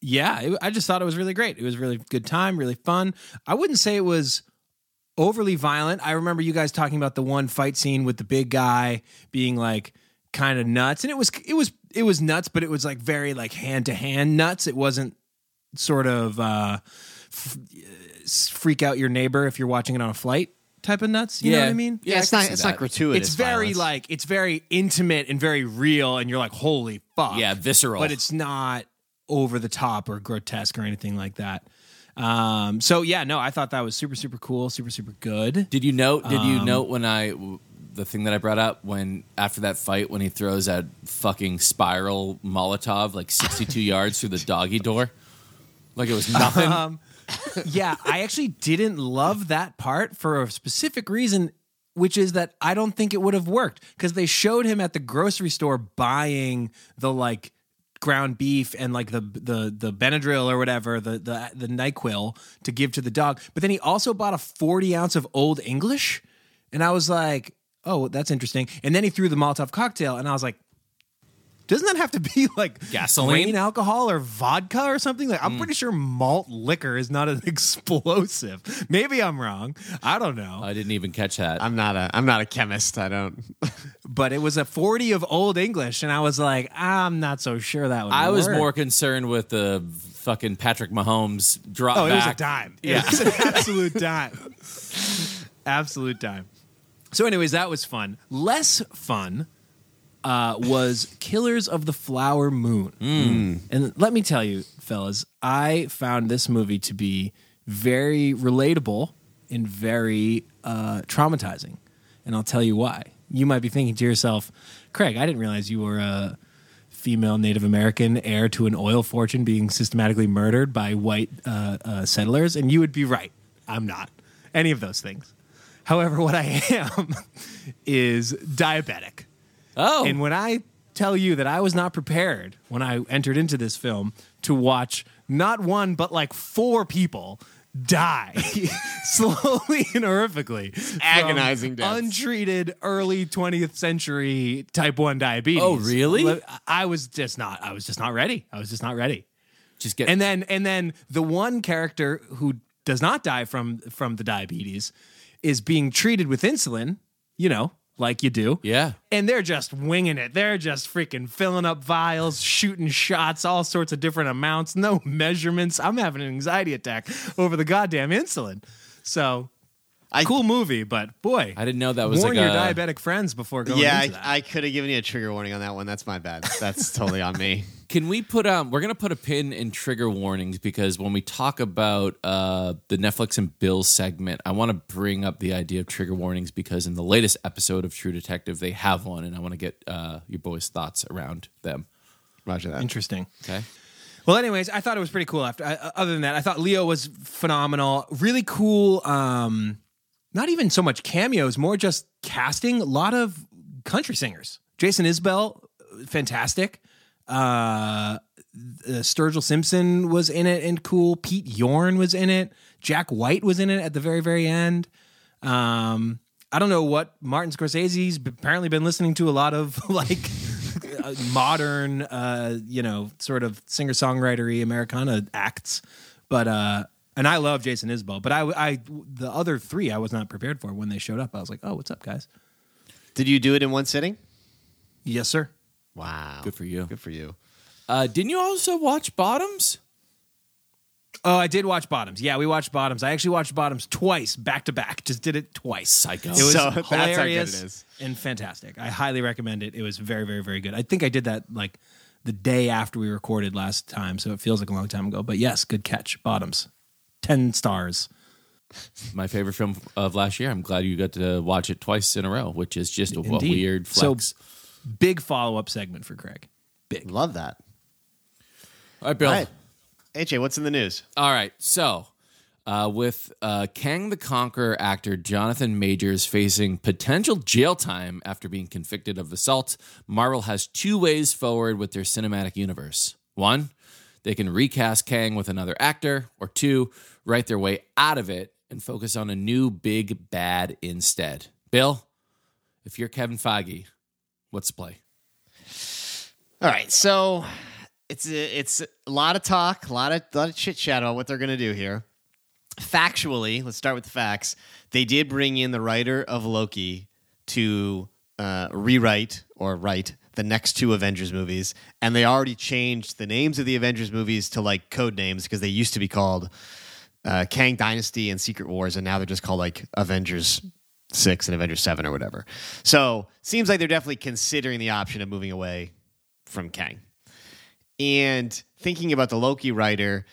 Yeah, 0.01 0.41
it, 0.41 0.57
I 0.61 0.69
just 0.69 0.85
thought 0.85 1.01
it 1.01 1.05
was 1.05 1.15
really 1.15 1.33
great. 1.33 1.57
It 1.57 1.63
was 1.63 1.77
really 1.77 1.97
good 2.09 2.25
time, 2.25 2.57
really 2.57 2.75
fun. 2.75 3.15
I 3.47 3.53
wouldn't 3.55 3.79
say 3.79 3.95
it 3.95 4.01
was 4.01 4.41
overly 5.17 5.55
violent. 5.55 6.05
I 6.05 6.11
remember 6.11 6.41
you 6.41 6.53
guys 6.53 6.71
talking 6.71 6.97
about 6.97 7.15
the 7.15 7.23
one 7.23 7.47
fight 7.47 7.77
scene 7.77 8.03
with 8.03 8.17
the 8.17 8.23
big 8.23 8.49
guy 8.49 9.01
being 9.31 9.55
like 9.55 9.93
kind 10.33 10.59
of 10.59 10.67
nuts, 10.67 11.03
and 11.03 11.11
it 11.11 11.17
was 11.17 11.31
it 11.45 11.53
was 11.53 11.71
it 11.93 12.03
was 12.03 12.21
nuts, 12.21 12.47
but 12.47 12.63
it 12.63 12.69
was 12.69 12.83
like 12.83 12.97
very 12.97 13.33
like 13.33 13.53
hand 13.53 13.85
to 13.85 13.93
hand 13.93 14.35
nuts. 14.35 14.67
It 14.67 14.75
wasn't 14.75 15.15
sort 15.75 16.05
of 16.05 16.39
uh, 16.39 16.79
f- 17.31 17.57
freak 18.27 18.83
out 18.83 18.97
your 18.97 19.09
neighbor 19.09 19.45
if 19.47 19.57
you're 19.57 19.67
watching 19.67 19.95
it 19.95 20.01
on 20.01 20.09
a 20.09 20.13
flight 20.13 20.49
type 20.83 21.01
of 21.01 21.09
nuts. 21.09 21.41
You 21.41 21.53
know 21.53 21.61
what 21.61 21.69
I 21.69 21.73
mean? 21.73 21.99
yeah, 22.03 22.19
it's 22.19 22.31
not, 22.31 22.51
it's 22.51 22.63
not 22.63 22.77
gratuitous 22.77 23.27
it's 23.27 23.35
very 23.35 23.73
violence. 23.73 23.77
like 23.77 24.05
it's 24.09 24.25
very 24.25 24.63
intimate 24.69 25.27
and 25.29 25.39
very 25.39 25.63
real, 25.63 26.17
and 26.17 26.29
you're 26.29 26.39
like, 26.39 26.51
holy 26.51 27.01
fuck. 27.15 27.37
Yeah, 27.37 27.53
visceral. 27.55 28.01
But 28.01 28.11
it's 28.11 28.31
not 28.31 28.85
over 29.29 29.57
the 29.57 29.69
top 29.69 30.09
or 30.09 30.19
grotesque 30.19 30.77
or 30.77 30.81
anything 30.83 31.15
like 31.17 31.35
that. 31.35 31.63
Um, 32.15 32.79
so 32.81 33.01
yeah, 33.01 33.23
no, 33.23 33.39
I 33.39 33.49
thought 33.49 33.71
that 33.71 33.81
was 33.81 33.95
super, 33.95 34.13
super 34.15 34.37
cool, 34.37 34.69
super, 34.69 34.91
super 34.91 35.13
good. 35.19 35.69
Did 35.69 35.83
you 35.83 35.91
note? 35.91 36.29
Did 36.29 36.41
Um, 36.41 36.47
you 36.47 36.63
note 36.63 36.87
when 36.89 37.05
I 37.05 37.33
the 37.95 38.05
thing 38.05 38.23
that 38.23 38.33
I 38.33 38.37
brought 38.39 38.57
up 38.59 38.83
when 38.83 39.23
after 39.37 39.61
that 39.61 39.77
fight 39.77 40.09
when 40.09 40.19
he 40.21 40.29
throws 40.29 40.65
that 40.65 40.85
fucking 41.05 41.59
spiral 41.59 42.39
Molotov 42.43 43.13
like 43.13 43.31
sixty 43.31 43.65
two 43.65 43.81
yards 43.93 44.19
through 44.19 44.29
the 44.29 44.37
doggy 44.39 44.79
door, 44.79 45.11
like 45.95 46.09
it 46.09 46.13
was 46.13 46.31
nothing. 46.31 46.71
Um, 46.71 46.99
yeah, 47.65 47.95
I 48.05 48.21
actually 48.21 48.49
didn't 48.49 48.97
love 48.97 49.47
that 49.49 49.77
part 49.77 50.15
for 50.15 50.41
a 50.41 50.51
specific 50.51 51.09
reason, 51.09 51.51
which 51.93 52.17
is 52.17 52.33
that 52.33 52.53
I 52.61 52.73
don't 52.73 52.95
think 52.95 53.13
it 53.13 53.21
would 53.21 53.33
have 53.33 53.47
worked 53.47 53.83
because 53.95 54.13
they 54.13 54.25
showed 54.25 54.65
him 54.65 54.81
at 54.81 54.93
the 54.93 54.99
grocery 54.99 55.49
store 55.49 55.77
buying 55.77 56.71
the 56.97 57.11
like 57.13 57.51
ground 57.99 58.37
beef 58.37 58.75
and 58.77 58.91
like 58.91 59.11
the 59.11 59.21
the 59.21 59.73
the 59.75 59.93
Benadryl 59.93 60.51
or 60.51 60.57
whatever 60.57 60.99
the 60.99 61.11
the 61.19 61.51
the 61.55 61.67
Nyquil 61.67 62.35
to 62.63 62.71
give 62.71 62.91
to 62.93 63.01
the 63.01 63.11
dog, 63.11 63.39
but 63.53 63.61
then 63.61 63.71
he 63.71 63.79
also 63.79 64.13
bought 64.13 64.33
a 64.33 64.37
forty 64.37 64.95
ounce 64.95 65.15
of 65.15 65.27
Old 65.33 65.59
English, 65.63 66.21
and 66.71 66.83
I 66.83 66.91
was 66.91 67.09
like, 67.09 67.55
oh, 67.85 68.09
that's 68.09 68.29
interesting. 68.31 68.67
And 68.83 68.93
then 68.93 69.03
he 69.03 69.09
threw 69.09 69.29
the 69.29 69.35
Molotov 69.35 69.71
cocktail, 69.71 70.17
and 70.17 70.27
I 70.27 70.33
was 70.33 70.43
like. 70.43 70.57
Doesn't 71.67 71.85
that 71.85 71.97
have 71.97 72.11
to 72.11 72.19
be 72.19 72.47
like 72.57 72.91
Gasoline? 72.91 73.43
grain 73.43 73.55
alcohol 73.55 74.09
or 74.09 74.19
vodka 74.19 74.83
or 74.83 74.99
something? 74.99 75.29
Like 75.29 75.43
I'm 75.43 75.53
mm. 75.53 75.57
pretty 75.57 75.73
sure 75.73 75.91
malt 75.91 76.49
liquor 76.49 76.97
is 76.97 77.09
not 77.09 77.29
an 77.29 77.41
explosive. 77.45 78.85
Maybe 78.89 79.21
I'm 79.21 79.39
wrong. 79.39 79.75
I 80.01 80.19
don't 80.19 80.35
know. 80.35 80.61
I 80.63 80.73
didn't 80.73 80.91
even 80.91 81.11
catch 81.11 81.37
that. 81.37 81.61
i'm 81.61 81.75
not 81.75 81.95
a 81.95 82.09
i'm 82.13 82.25
not 82.25 82.41
a 82.41 82.45
chemist 82.45 82.97
i 82.97 83.07
don't 83.07 83.43
But 84.05 84.33
it 84.33 84.39
was 84.39 84.57
a 84.57 84.65
40 84.65 85.13
of 85.13 85.25
Old 85.27 85.57
English, 85.57 86.03
and 86.03 86.11
I 86.11 86.19
was 86.19 86.37
like, 86.37 86.71
I'm 86.75 87.19
not 87.19 87.41
so 87.41 87.57
sure 87.57 87.87
that 87.87 88.03
would. 88.03 88.13
I 88.13 88.29
was 88.29 88.49
more 88.49 88.73
concerned 88.73 89.29
with 89.29 89.49
the 89.49 89.83
fucking 90.17 90.57
Patrick 90.57 90.91
Mahomes 90.91 91.59
drop 91.71 91.97
Oh, 91.97 92.05
it 92.05 92.13
was 92.13 92.27
a 92.27 92.35
dime. 92.35 92.75
Yeah. 92.83 92.99
It 92.99 93.05
was 93.05 93.21
an 93.21 93.31
absolute 93.39 93.93
dime. 93.93 94.55
absolute 95.65 96.19
dime. 96.19 96.47
So, 97.11 97.25
anyways, 97.25 97.51
that 97.51 97.69
was 97.69 97.85
fun. 97.85 98.17
Less 98.29 98.81
fun 98.93 99.47
uh, 100.23 100.55
was 100.59 101.15
Killers 101.19 101.67
of 101.67 101.85
the 101.85 101.93
Flower 101.93 102.49
Moon. 102.51 102.93
And 103.71 103.93
let 103.97 104.13
me 104.13 104.21
tell 104.21 104.43
you, 104.43 104.63
fellas, 104.79 105.25
I 105.41 105.87
found 105.87 106.29
this 106.29 106.47
movie 106.49 106.79
to 106.79 106.93
be 106.93 107.33
very 107.67 108.33
relatable 108.33 109.13
and 109.49 109.67
very 109.67 110.45
uh, 110.63 111.01
traumatizing. 111.07 111.77
And 112.25 112.35
I'll 112.35 112.43
tell 112.43 112.63
you 112.63 112.75
why. 112.75 113.03
You 113.29 113.45
might 113.45 113.61
be 113.61 113.69
thinking 113.69 113.95
to 113.95 114.05
yourself, 114.05 114.51
Craig, 114.93 115.17
I 115.17 115.25
didn't 115.25 115.39
realize 115.39 115.69
you 115.71 115.81
were 115.81 115.99
a 115.99 116.37
female 116.89 117.37
Native 117.37 117.63
American 117.63 118.17
heir 118.19 118.47
to 118.49 118.65
an 118.65 118.75
oil 118.75 119.03
fortune 119.03 119.43
being 119.43 119.69
systematically 119.69 120.27
murdered 120.27 120.71
by 120.71 120.93
white 120.93 121.29
uh, 121.45 121.77
uh, 121.83 122.05
settlers. 122.05 122.55
And 122.55 122.71
you 122.71 122.79
would 122.79 122.91
be 122.91 123.03
right. 123.03 123.31
I'm 123.67 123.85
not 123.85 124.09
any 124.53 124.71
of 124.71 124.79
those 124.79 125.01
things. 125.01 125.33
However, 125.85 126.21
what 126.21 126.35
I 126.35 126.61
am 126.69 127.13
is 127.85 128.33
diabetic. 128.33 129.22
Oh, 129.75 130.05
And 130.05 130.19
when 130.19 130.33
I 130.33 130.63
tell 130.93 131.17
you 131.17 131.35
that 131.35 131.47
I 131.47 131.59
was 131.59 131.73
not 131.73 131.93
prepared 131.93 132.57
when 132.69 132.81
I 132.81 132.99
entered 133.09 133.37
into 133.37 133.57
this 133.57 133.75
film 133.75 134.13
to 134.43 134.53
watch 134.53 135.05
not 135.27 135.59
one, 135.59 135.95
but 135.95 136.11
like 136.11 136.33
four 136.33 136.85
people 136.85 137.39
die 137.81 138.33
slowly 139.03 139.87
and 139.95 140.03
horrifically. 140.03 140.99
Agonizing 141.01 141.75
deaths. 141.75 141.99
Untreated 141.99 142.75
early 142.83 143.25
20th 143.25 143.75
century 143.75 144.65
type 144.73 144.99
1 144.99 145.17
diabetes. 145.17 145.63
Oh, 145.63 145.75
really? 145.77 146.41
I 146.67 146.85
was 146.85 147.07
just 147.07 147.37
not, 147.37 147.63
I 147.63 147.73
was 147.73 147.85
just 147.85 147.99
not 147.99 148.13
ready. 148.13 148.45
I 148.51 148.59
was 148.59 148.69
just 148.69 148.83
not 148.83 148.95
ready. 148.95 149.25
just 149.79 149.97
get 149.97 150.09
And 150.09 150.21
then 150.21 150.43
and 150.43 150.63
then 150.65 150.93
the 151.09 151.23
one 151.23 151.61
character 151.63 152.21
who 152.35 152.55
does 152.85 153.01
not 153.01 153.23
die 153.23 153.45
from 153.45 153.79
from 153.89 154.17
the 154.17 154.23
diabetes 154.23 154.91
is 155.41 155.61
being 155.61 155.89
treated 155.89 156.27
with 156.27 156.43
insulin, 156.43 156.97
you 157.37 157.49
know, 157.49 157.71
like 157.97 158.23
you 158.23 158.29
do. 158.29 158.59
yeah. 158.63 158.93
And 159.11 159.29
they're 159.29 159.41
just 159.43 159.73
winging 159.73 160.17
it. 160.17 160.33
They're 160.33 160.57
just 160.57 160.91
freaking 160.91 161.29
filling 161.29 161.65
up 161.65 161.83
vials, 161.83 162.41
shooting 162.41 162.87
shots, 162.87 163.45
all 163.45 163.63
sorts 163.63 163.91
of 163.91 163.99
different 163.99 164.29
amounts, 164.29 164.75
no 164.75 164.99
measurements. 165.05 165.79
I'm 165.79 165.97
having 165.97 166.21
an 166.21 166.27
anxiety 166.27 166.73
attack 166.73 167.07
over 167.37 167.55
the 167.55 167.65
goddamn 167.65 168.09
insulin. 168.09 168.63
So, 169.03 169.49
I- 170.13 170.23
cool 170.23 170.43
movie, 170.43 170.83
but 170.83 171.21
boy, 171.21 171.53
I 171.57 171.65
didn't 171.65 171.79
know 171.79 171.93
that 171.93 172.09
was 172.09 172.19
warn 172.21 172.35
like 172.35 172.43
your 172.43 172.53
a- 172.53 172.73
diabetic 172.73 172.99
friends 172.99 173.33
before 173.33 173.63
going 173.63 173.79
yeah 173.81 174.01
into 174.03 174.13
that. 174.13 174.25
i, 174.25 174.35
I 174.35 174.41
could 174.41 174.63
have 174.63 174.73
given 174.73 174.89
you 174.89 174.97
a 174.97 175.01
trigger 175.01 175.31
warning 175.31 175.53
on 175.53 175.59
that 175.61 175.75
one 175.75 175.85
that's 175.85 176.05
my 176.07 176.19
bad 176.19 176.43
that's 176.59 176.93
totally 176.93 177.21
on 177.21 177.37
me 177.37 177.63
Can 177.89 178.07
we 178.07 178.23
put 178.23 178.47
um? 178.47 178.71
We're 178.71 178.81
gonna 178.81 178.95
put 178.95 179.11
a 179.11 179.15
pin 179.15 179.53
in 179.53 179.69
trigger 179.69 180.09
warnings 180.09 180.57
because 180.57 180.97
when 180.97 181.13
we 181.13 181.21
talk 181.21 181.59
about 181.59 182.15
uh 182.23 182.73
the 182.87 182.97
Netflix 182.97 183.37
and 183.37 183.59
Bill 183.59 183.83
segment, 183.83 184.41
I 184.47 184.51
want 184.51 184.69
to 184.69 184.95
bring 184.95 185.23
up 185.23 185.37
the 185.39 185.53
idea 185.53 185.81
of 185.81 185.85
trigger 185.85 186.15
warnings 186.15 186.49
because 186.49 186.87
in 186.87 186.95
the 186.95 187.03
latest 187.03 187.37
episode 187.45 187.85
of 187.85 187.93
True 187.93 188.11
Detective, 188.11 188.59
they 188.59 188.71
have 188.71 189.05
one, 189.05 189.23
and 189.25 189.35
I 189.35 189.39
want 189.39 189.51
to 189.51 189.57
get 189.57 189.83
uh 189.85 190.21
your 190.27 190.39
boys' 190.39 190.69
thoughts 190.69 191.05
around 191.11 191.49
them. 191.61 191.85
roger 192.47 192.71
that 192.71 192.81
Interesting. 192.81 193.27
Okay. 193.43 193.61
Well, 194.25 194.37
anyways, 194.37 194.69
I 194.69 194.79
thought 194.79 194.97
it 194.97 195.01
was 195.01 195.11
pretty 195.11 195.25
cool. 195.25 195.45
After 195.45 195.63
I, 195.63 195.73
other 195.95 196.13
than 196.13 196.21
that, 196.21 196.33
I 196.33 196.41
thought 196.41 196.59
Leo 196.59 196.85
was 196.85 197.09
phenomenal. 197.25 198.07
Really 198.09 198.43
cool. 198.43 199.01
Um, 199.05 199.77
not 200.33 200.49
even 200.49 200.69
so 200.69 200.81
much 200.81 201.03
cameos, 201.03 201.57
more 201.57 201.77
just 201.77 202.07
casting. 202.21 202.81
A 202.81 202.85
lot 202.85 203.13
of 203.13 203.45
country 203.85 204.15
singers. 204.15 204.59
Jason 204.77 205.05
Isbell, 205.05 205.61
fantastic. 206.07 206.81
Uh, 207.27 208.19
Sturgill 208.87 209.43
Simpson 209.43 210.09
was 210.09 210.29
in 210.29 210.45
it 210.45 210.63
and 210.63 210.81
cool. 210.83 211.15
Pete 211.15 211.47
Yorn 211.47 211.97
was 211.97 212.13
in 212.13 212.29
it. 212.29 212.51
Jack 212.81 213.11
White 213.11 213.43
was 213.43 213.59
in 213.59 213.69
it 213.69 213.81
at 213.81 213.93
the 213.93 213.99
very, 213.99 214.19
very 214.19 214.45
end. 214.47 214.87
Um, 215.41 216.19
I 216.51 216.59
don't 216.59 216.69
know 216.69 216.83
what 216.83 217.15
Martin 217.21 217.51
Scorsese's 217.51 218.17
apparently 218.17 218.69
been 218.69 218.83
listening 218.83 219.15
to 219.15 219.29
a 219.29 219.31
lot 219.31 219.53
of 219.53 219.89
like 219.89 220.29
uh, 221.03 221.13
modern, 221.31 222.03
uh, 222.03 222.59
you 222.65 222.83
know, 222.83 223.09
sort 223.19 223.43
of 223.43 223.61
singer 223.65 223.93
songwritery 223.93 224.61
Americana 224.61 225.25
acts. 225.33 225.81
But 226.29 226.47
uh, 226.47 226.83
And 227.15 227.27
I 227.27 227.37
love 227.37 227.63
Jason 227.63 227.89
Isbell, 227.89 228.21
but 228.21 228.31
I, 228.31 228.41
I, 228.41 228.79
the 228.87 229.31
other 229.31 229.59
three 229.59 229.91
I 229.91 229.97
was 229.97 230.11
not 230.11 230.29
prepared 230.29 230.59
for 230.59 230.73
when 230.73 230.89
they 230.89 230.97
showed 230.97 231.19
up. 231.19 231.35
I 231.35 231.39
was 231.39 231.49
like, 231.49 231.59
oh, 231.61 231.75
what's 231.75 231.91
up, 231.91 232.01
guys? 232.01 232.27
Did 233.13 233.27
you 233.27 233.39
do 233.39 233.53
it 233.53 233.61
in 233.61 233.69
one 233.69 233.85
sitting? 233.85 234.17
Yes, 235.03 235.27
sir. 235.27 235.49
Wow. 235.95 236.41
Good 236.43 236.55
for 236.55 236.63
you. 236.65 236.85
Good 236.85 236.99
for 236.99 237.11
you. 237.11 237.35
Uh, 237.87 238.07
didn't 238.07 238.31
you 238.31 238.39
also 238.39 238.77
watch 238.77 239.15
Bottoms? 239.15 239.77
Oh, 241.25 241.37
I 241.37 241.47
did 241.47 241.65
watch 241.65 241.87
Bottoms. 241.87 242.21
Yeah, 242.21 242.37
we 242.37 242.47
watched 242.47 242.71
Bottoms. 242.71 243.03
I 243.03 243.11
actually 243.11 243.31
watched 243.31 243.53
Bottoms 243.53 243.87
twice, 243.87 244.35
back 244.35 244.65
to 244.65 244.73
back. 244.73 245.03
Just 245.05 245.21
did 245.21 245.35
it 245.35 245.53
twice. 245.53 245.89
Psycho. 245.89 246.29
It 246.29 246.31
was 246.31 246.51
So 246.51 246.71
that's 246.71 246.75
how 246.75 246.81
good 246.81 247.01
it 247.01 247.09
hilarious 247.11 247.85
and 247.99 248.17
fantastic. 248.17 248.77
I 248.77 248.87
highly 248.87 249.21
recommend 249.21 249.63
it. 249.63 249.75
It 249.75 249.83
was 249.83 249.97
very, 249.97 250.25
very, 250.25 250.43
very 250.43 250.59
good. 250.59 250.73
I 250.73 250.81
think 250.81 251.03
I 251.03 251.09
did 251.09 251.25
that 251.25 251.43
like 251.53 251.79
the 252.25 252.33
day 252.33 252.69
after 252.69 252.99
we 252.99 253.09
recorded 253.09 253.55
last 253.55 253.87
time, 253.87 254.17
so 254.17 254.31
it 254.31 254.41
feels 254.41 254.59
like 254.59 254.69
a 254.69 254.73
long 254.73 254.87
time 254.87 255.07
ago. 255.07 255.23
But 255.23 255.37
yes, 255.37 255.63
good 255.65 255.83
catch. 255.83 256.21
Bottoms, 256.23 256.67
ten 257.23 257.53
stars. 257.53 258.09
My 259.13 259.27
favorite 259.27 259.53
film 259.53 259.77
of 259.95 260.15
last 260.15 260.39
year. 260.39 260.49
I'm 260.49 260.61
glad 260.61 260.83
you 260.83 260.95
got 260.95 261.13
to 261.13 261.41
watch 261.41 261.69
it 261.69 261.79
twice 261.79 262.15
in 262.15 262.25
a 262.25 262.29
row, 262.29 262.49
which 262.51 262.75
is 262.77 262.89
just 262.89 263.15
a, 263.15 263.19
a 263.19 263.39
weird 263.39 263.87
flex. 263.87 264.29
So 264.29 264.35
big 264.99 265.21
follow 265.21 265.57
up 265.57 265.69
segment 265.69 266.05
for 266.05 266.15
Craig. 266.15 266.47
Big. 266.89 267.09
Love 267.09 267.33
that. 267.33 267.57
All 269.01 269.09
right, 269.09 269.17
Bill. 269.17 269.29
All 269.29 269.35
right. 269.35 269.47
AJ, 270.15 270.39
what's 270.39 270.57
in 270.57 270.63
the 270.63 270.71
news? 270.71 271.03
All 271.17 271.31
right. 271.31 271.53
So, 271.57 272.07
uh, 272.65 272.89
with 272.93 273.33
uh, 273.41 273.67
Kang 273.73 274.09
the 274.09 274.17
Conqueror 274.17 274.79
actor 274.79 275.17
Jonathan 275.17 275.79
Majors 275.79 276.25
facing 276.25 276.77
potential 276.77 277.35
jail 277.35 277.75
time 277.75 278.21
after 278.25 278.47
being 278.47 278.67
convicted 278.67 279.17
of 279.17 279.33
assault, 279.33 279.75
Marvel 280.07 280.43
has 280.43 280.67
two 280.67 280.97
ways 280.97 281.33
forward 281.33 281.77
with 281.77 281.91
their 281.91 282.03
cinematic 282.03 282.55
universe. 282.55 283.15
One, 283.35 283.71
they 284.23 284.35
can 284.35 284.49
recast 284.49 285.05
Kang 285.05 285.35
with 285.35 285.49
another 285.49 285.75
actor, 285.79 286.29
or 286.39 286.47
two, 286.47 286.91
write 287.25 287.47
their 287.47 287.59
way 287.59 287.79
out 287.97 288.17
of 288.17 288.29
it 288.29 288.53
and 288.69 288.81
focus 288.81 289.15
on 289.15 289.29
a 289.29 289.35
new 289.35 289.69
big 289.69 290.29
bad 290.29 290.77
instead. 290.81 291.47
Bill, 291.71 292.07
if 292.85 292.99
you're 292.99 293.09
Kevin 293.09 293.37
Feige, 293.37 293.85
what's 294.49 294.67
the 294.67 294.73
play? 294.73 294.97
All 296.61 296.69
right, 296.69 296.91
so 296.91 297.45
it's 298.09 298.29
a, 298.29 298.59
it's 298.59 298.81
a 298.81 299.11
lot 299.11 299.35
of 299.35 299.43
talk, 299.43 299.89
a 299.89 299.93
lot 299.93 300.11
of 300.11 300.21
lot 300.33 300.49
of 300.49 300.55
chit 300.55 300.77
chat 300.77 301.03
about 301.03 301.15
what 301.15 301.27
they're 301.27 301.37
going 301.37 301.49
to 301.49 301.57
do 301.57 301.73
here. 301.73 302.05
Factually, 302.77 303.63
let's 303.63 303.77
start 303.77 303.95
with 303.95 304.05
the 304.05 304.09
facts. 304.09 304.55
They 304.91 305.05
did 305.05 305.29
bring 305.29 305.57
in 305.57 305.71
the 305.71 305.81
writer 305.81 306.23
of 306.23 306.45
Loki 306.45 307.07
to 307.47 308.09
uh, 308.39 308.69
rewrite 308.71 309.43
or 309.55 309.75
write 309.75 310.15
the 310.35 310.43
next 310.43 310.73
two 310.73 310.93
Avengers 310.93 311.31
movies, 311.31 311.75
and 312.01 312.15
they 312.15 312.25
already 312.25 312.55
changed 312.55 313.17
the 313.17 313.27
names 313.27 313.59
of 313.59 313.65
the 313.65 313.75
Avengers 313.75 314.11
movies 314.11 314.49
to 314.51 314.61
like 314.61 314.89
code 314.89 315.15
names 315.15 315.43
because 315.43 315.59
they 315.59 315.67
used 315.67 315.93
to 315.93 315.99
be 315.99 316.07
called 316.07 316.49
uh, 317.25 317.45
Kang 317.49 317.75
Dynasty 317.75 318.29
and 318.29 318.39
Secret 318.39 318.67
Wars, 318.67 318.95
and 318.95 319.05
now 319.05 319.17
they're 319.17 319.25
just 319.25 319.43
called 319.43 319.59
like 319.59 319.85
Avengers 319.95 320.61
Six 321.11 321.47
and 321.47 321.55
Avengers 321.55 321.81
Seven 321.81 322.05
or 322.05 322.11
whatever. 322.11 322.45
So 322.83 323.27
seems 323.41 323.69
like 323.69 323.79
they're 323.79 323.87
definitely 323.87 324.17
considering 324.17 324.79
the 324.79 324.91
option 324.91 325.21
of 325.21 325.29
moving 325.29 325.51
away 325.51 325.91
from 326.45 326.69
Kang. 326.69 326.99
And 327.99 328.61
thinking 328.79 329.13
about 329.13 329.29
the 329.29 329.37
Loki 329.37 329.71
writer, 329.71 330.25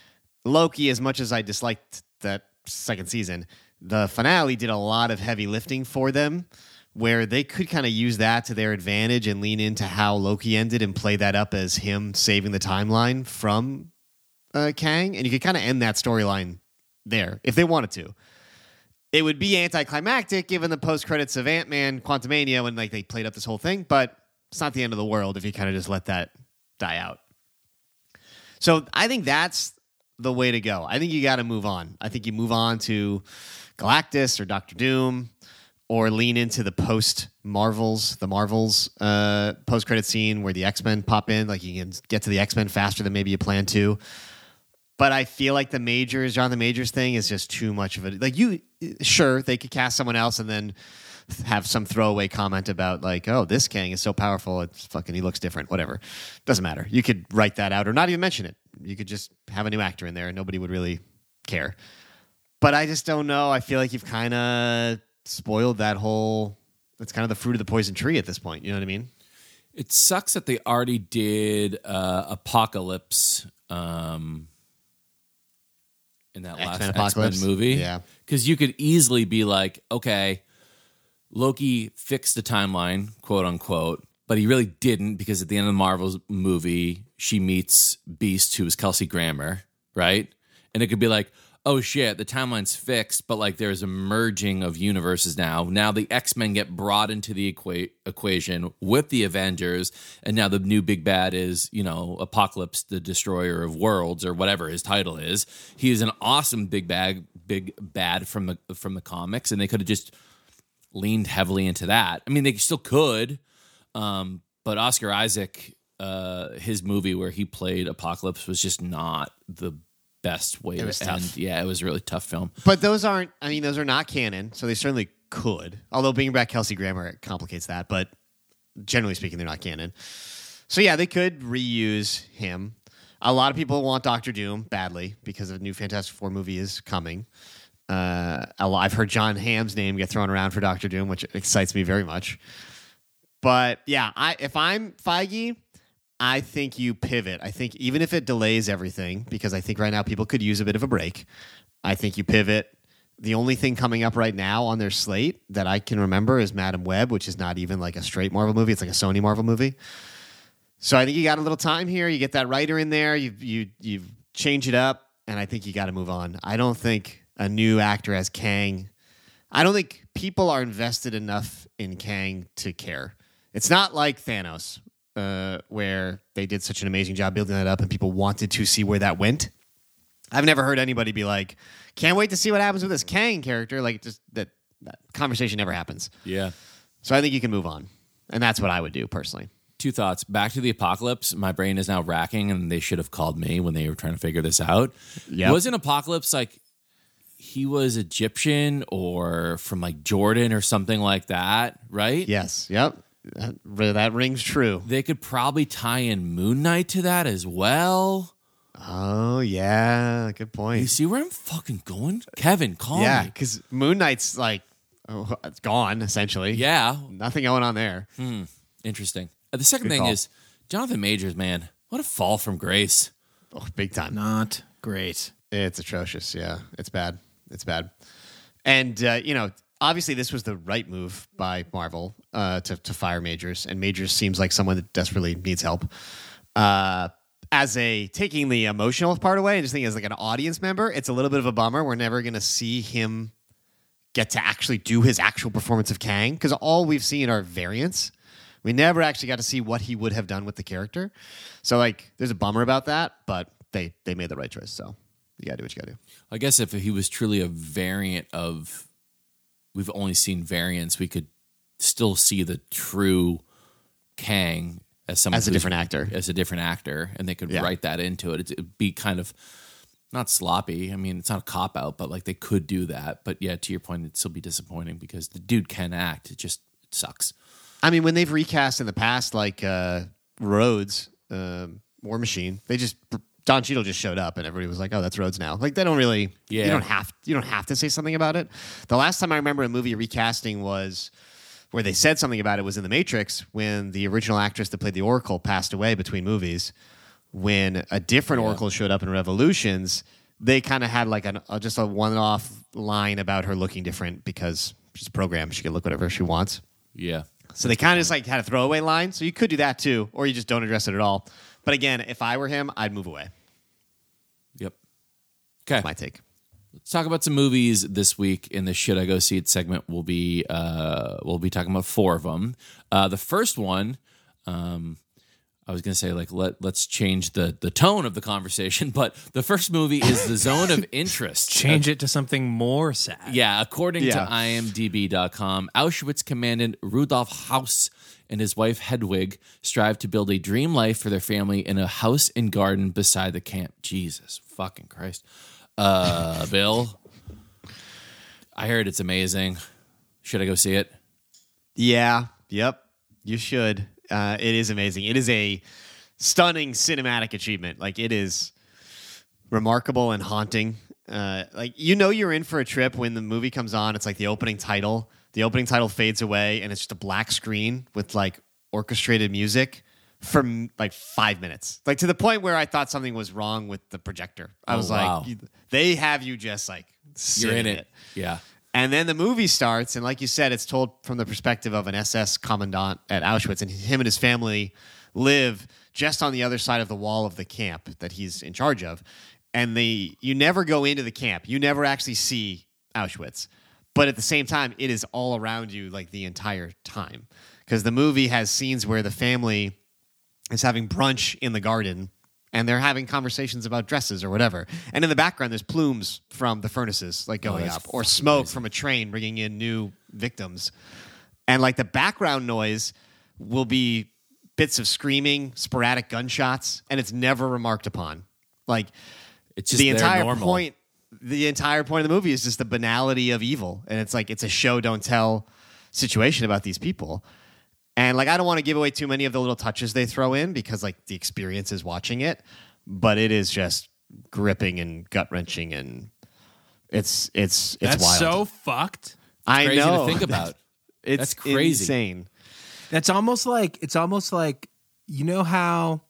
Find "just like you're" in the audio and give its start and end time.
376.36-377.56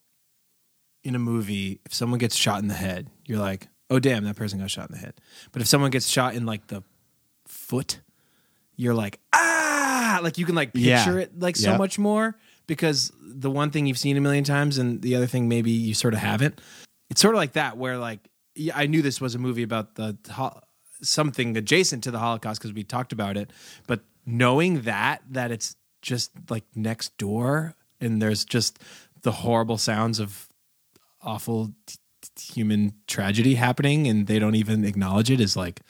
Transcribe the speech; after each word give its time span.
in 1.05 1.14
a 1.14 1.18
movie 1.18 1.81
if 1.87 1.92
someone 1.94 2.18
gets 2.18 2.37
shot 2.37 2.61
in 2.61 2.68
the 2.68 2.74
head, 2.74 3.09
you're 3.26 3.38
like, 3.38 3.68
"Oh 3.88 3.98
damn, 3.98 4.24
that 4.24 4.37
person 4.37 4.59
got 4.59 4.70
shot 4.70 4.90
in 4.90 4.94
the 4.94 5.00
head." 5.00 5.14
But 5.53 5.62
if 5.62 5.68
someone 5.68 5.90
gets 5.90 6.07
shot 6.07 6.35
in 6.35 6.44
like 6.44 6.66
the 6.66 6.83
foot, 7.46 8.00
you're 8.76 8.92
like, 8.94 9.18
"Ah!" 9.33 9.60
Like 10.23 10.39
you 10.39 10.47
can 10.47 10.55
like 10.55 10.73
picture 10.73 10.89
Yeah. 10.89 11.17
it 11.25 11.39
like 11.39 11.57
so 11.57 11.71
Yep. 11.71 11.79
much 11.79 11.99
more 11.99 12.37
because 12.67 13.13
the 13.21 13.51
one 13.51 13.71
thing 13.71 13.87
you've 13.87 13.99
seen 13.99 14.17
a 14.17 14.21
million 14.21 14.45
times 14.45 14.79
and 14.79 15.01
the 15.03 15.15
other 15.17 15.27
thing 15.27 15.49
maybe 15.49 15.71
you 15.71 15.95
sort 15.95 16.15
of 16.15 16.21
haven't. 16.21 16.61
It's 17.11 17.21
sort 17.21 17.35
of 17.35 17.39
like 17.39 17.53
that 17.53 17.77
where 17.77 17.99
like 17.99 18.21
I 18.75 18.87
knew 18.87 19.03
this 19.03 19.21
was 19.21 19.35
a 19.35 19.39
movie 19.39 19.63
about 19.63 19.95
the 19.97 20.17
something 21.03 21.57
adjacent 21.57 22.05
to 22.05 22.11
the 22.11 22.19
Holocaust 22.19 22.61
because 22.61 22.73
we 22.75 22.85
talked 22.85 23.13
about 23.13 23.37
it, 23.37 23.51
but 23.87 24.01
knowing 24.27 24.83
that 24.83 25.23
that 25.31 25.51
it's 25.51 25.77
just 26.03 26.31
like 26.51 26.65
next 26.75 27.17
door 27.19 27.75
and 28.01 28.21
there's 28.21 28.45
just 28.45 28.79
the 29.23 29.33
horrible 29.33 29.79
sounds 29.79 30.19
of 30.21 30.49
awful 31.23 31.73
t- 31.87 31.97
t- 32.37 32.53
human 32.55 32.93
tragedy 33.07 33.55
happening 33.55 34.07
and 34.07 34.27
they 34.27 34.39
don't 34.39 34.55
even 34.55 34.85
acknowledge 34.85 35.31
it 35.31 35.41
is 35.41 35.57
like 35.57 35.81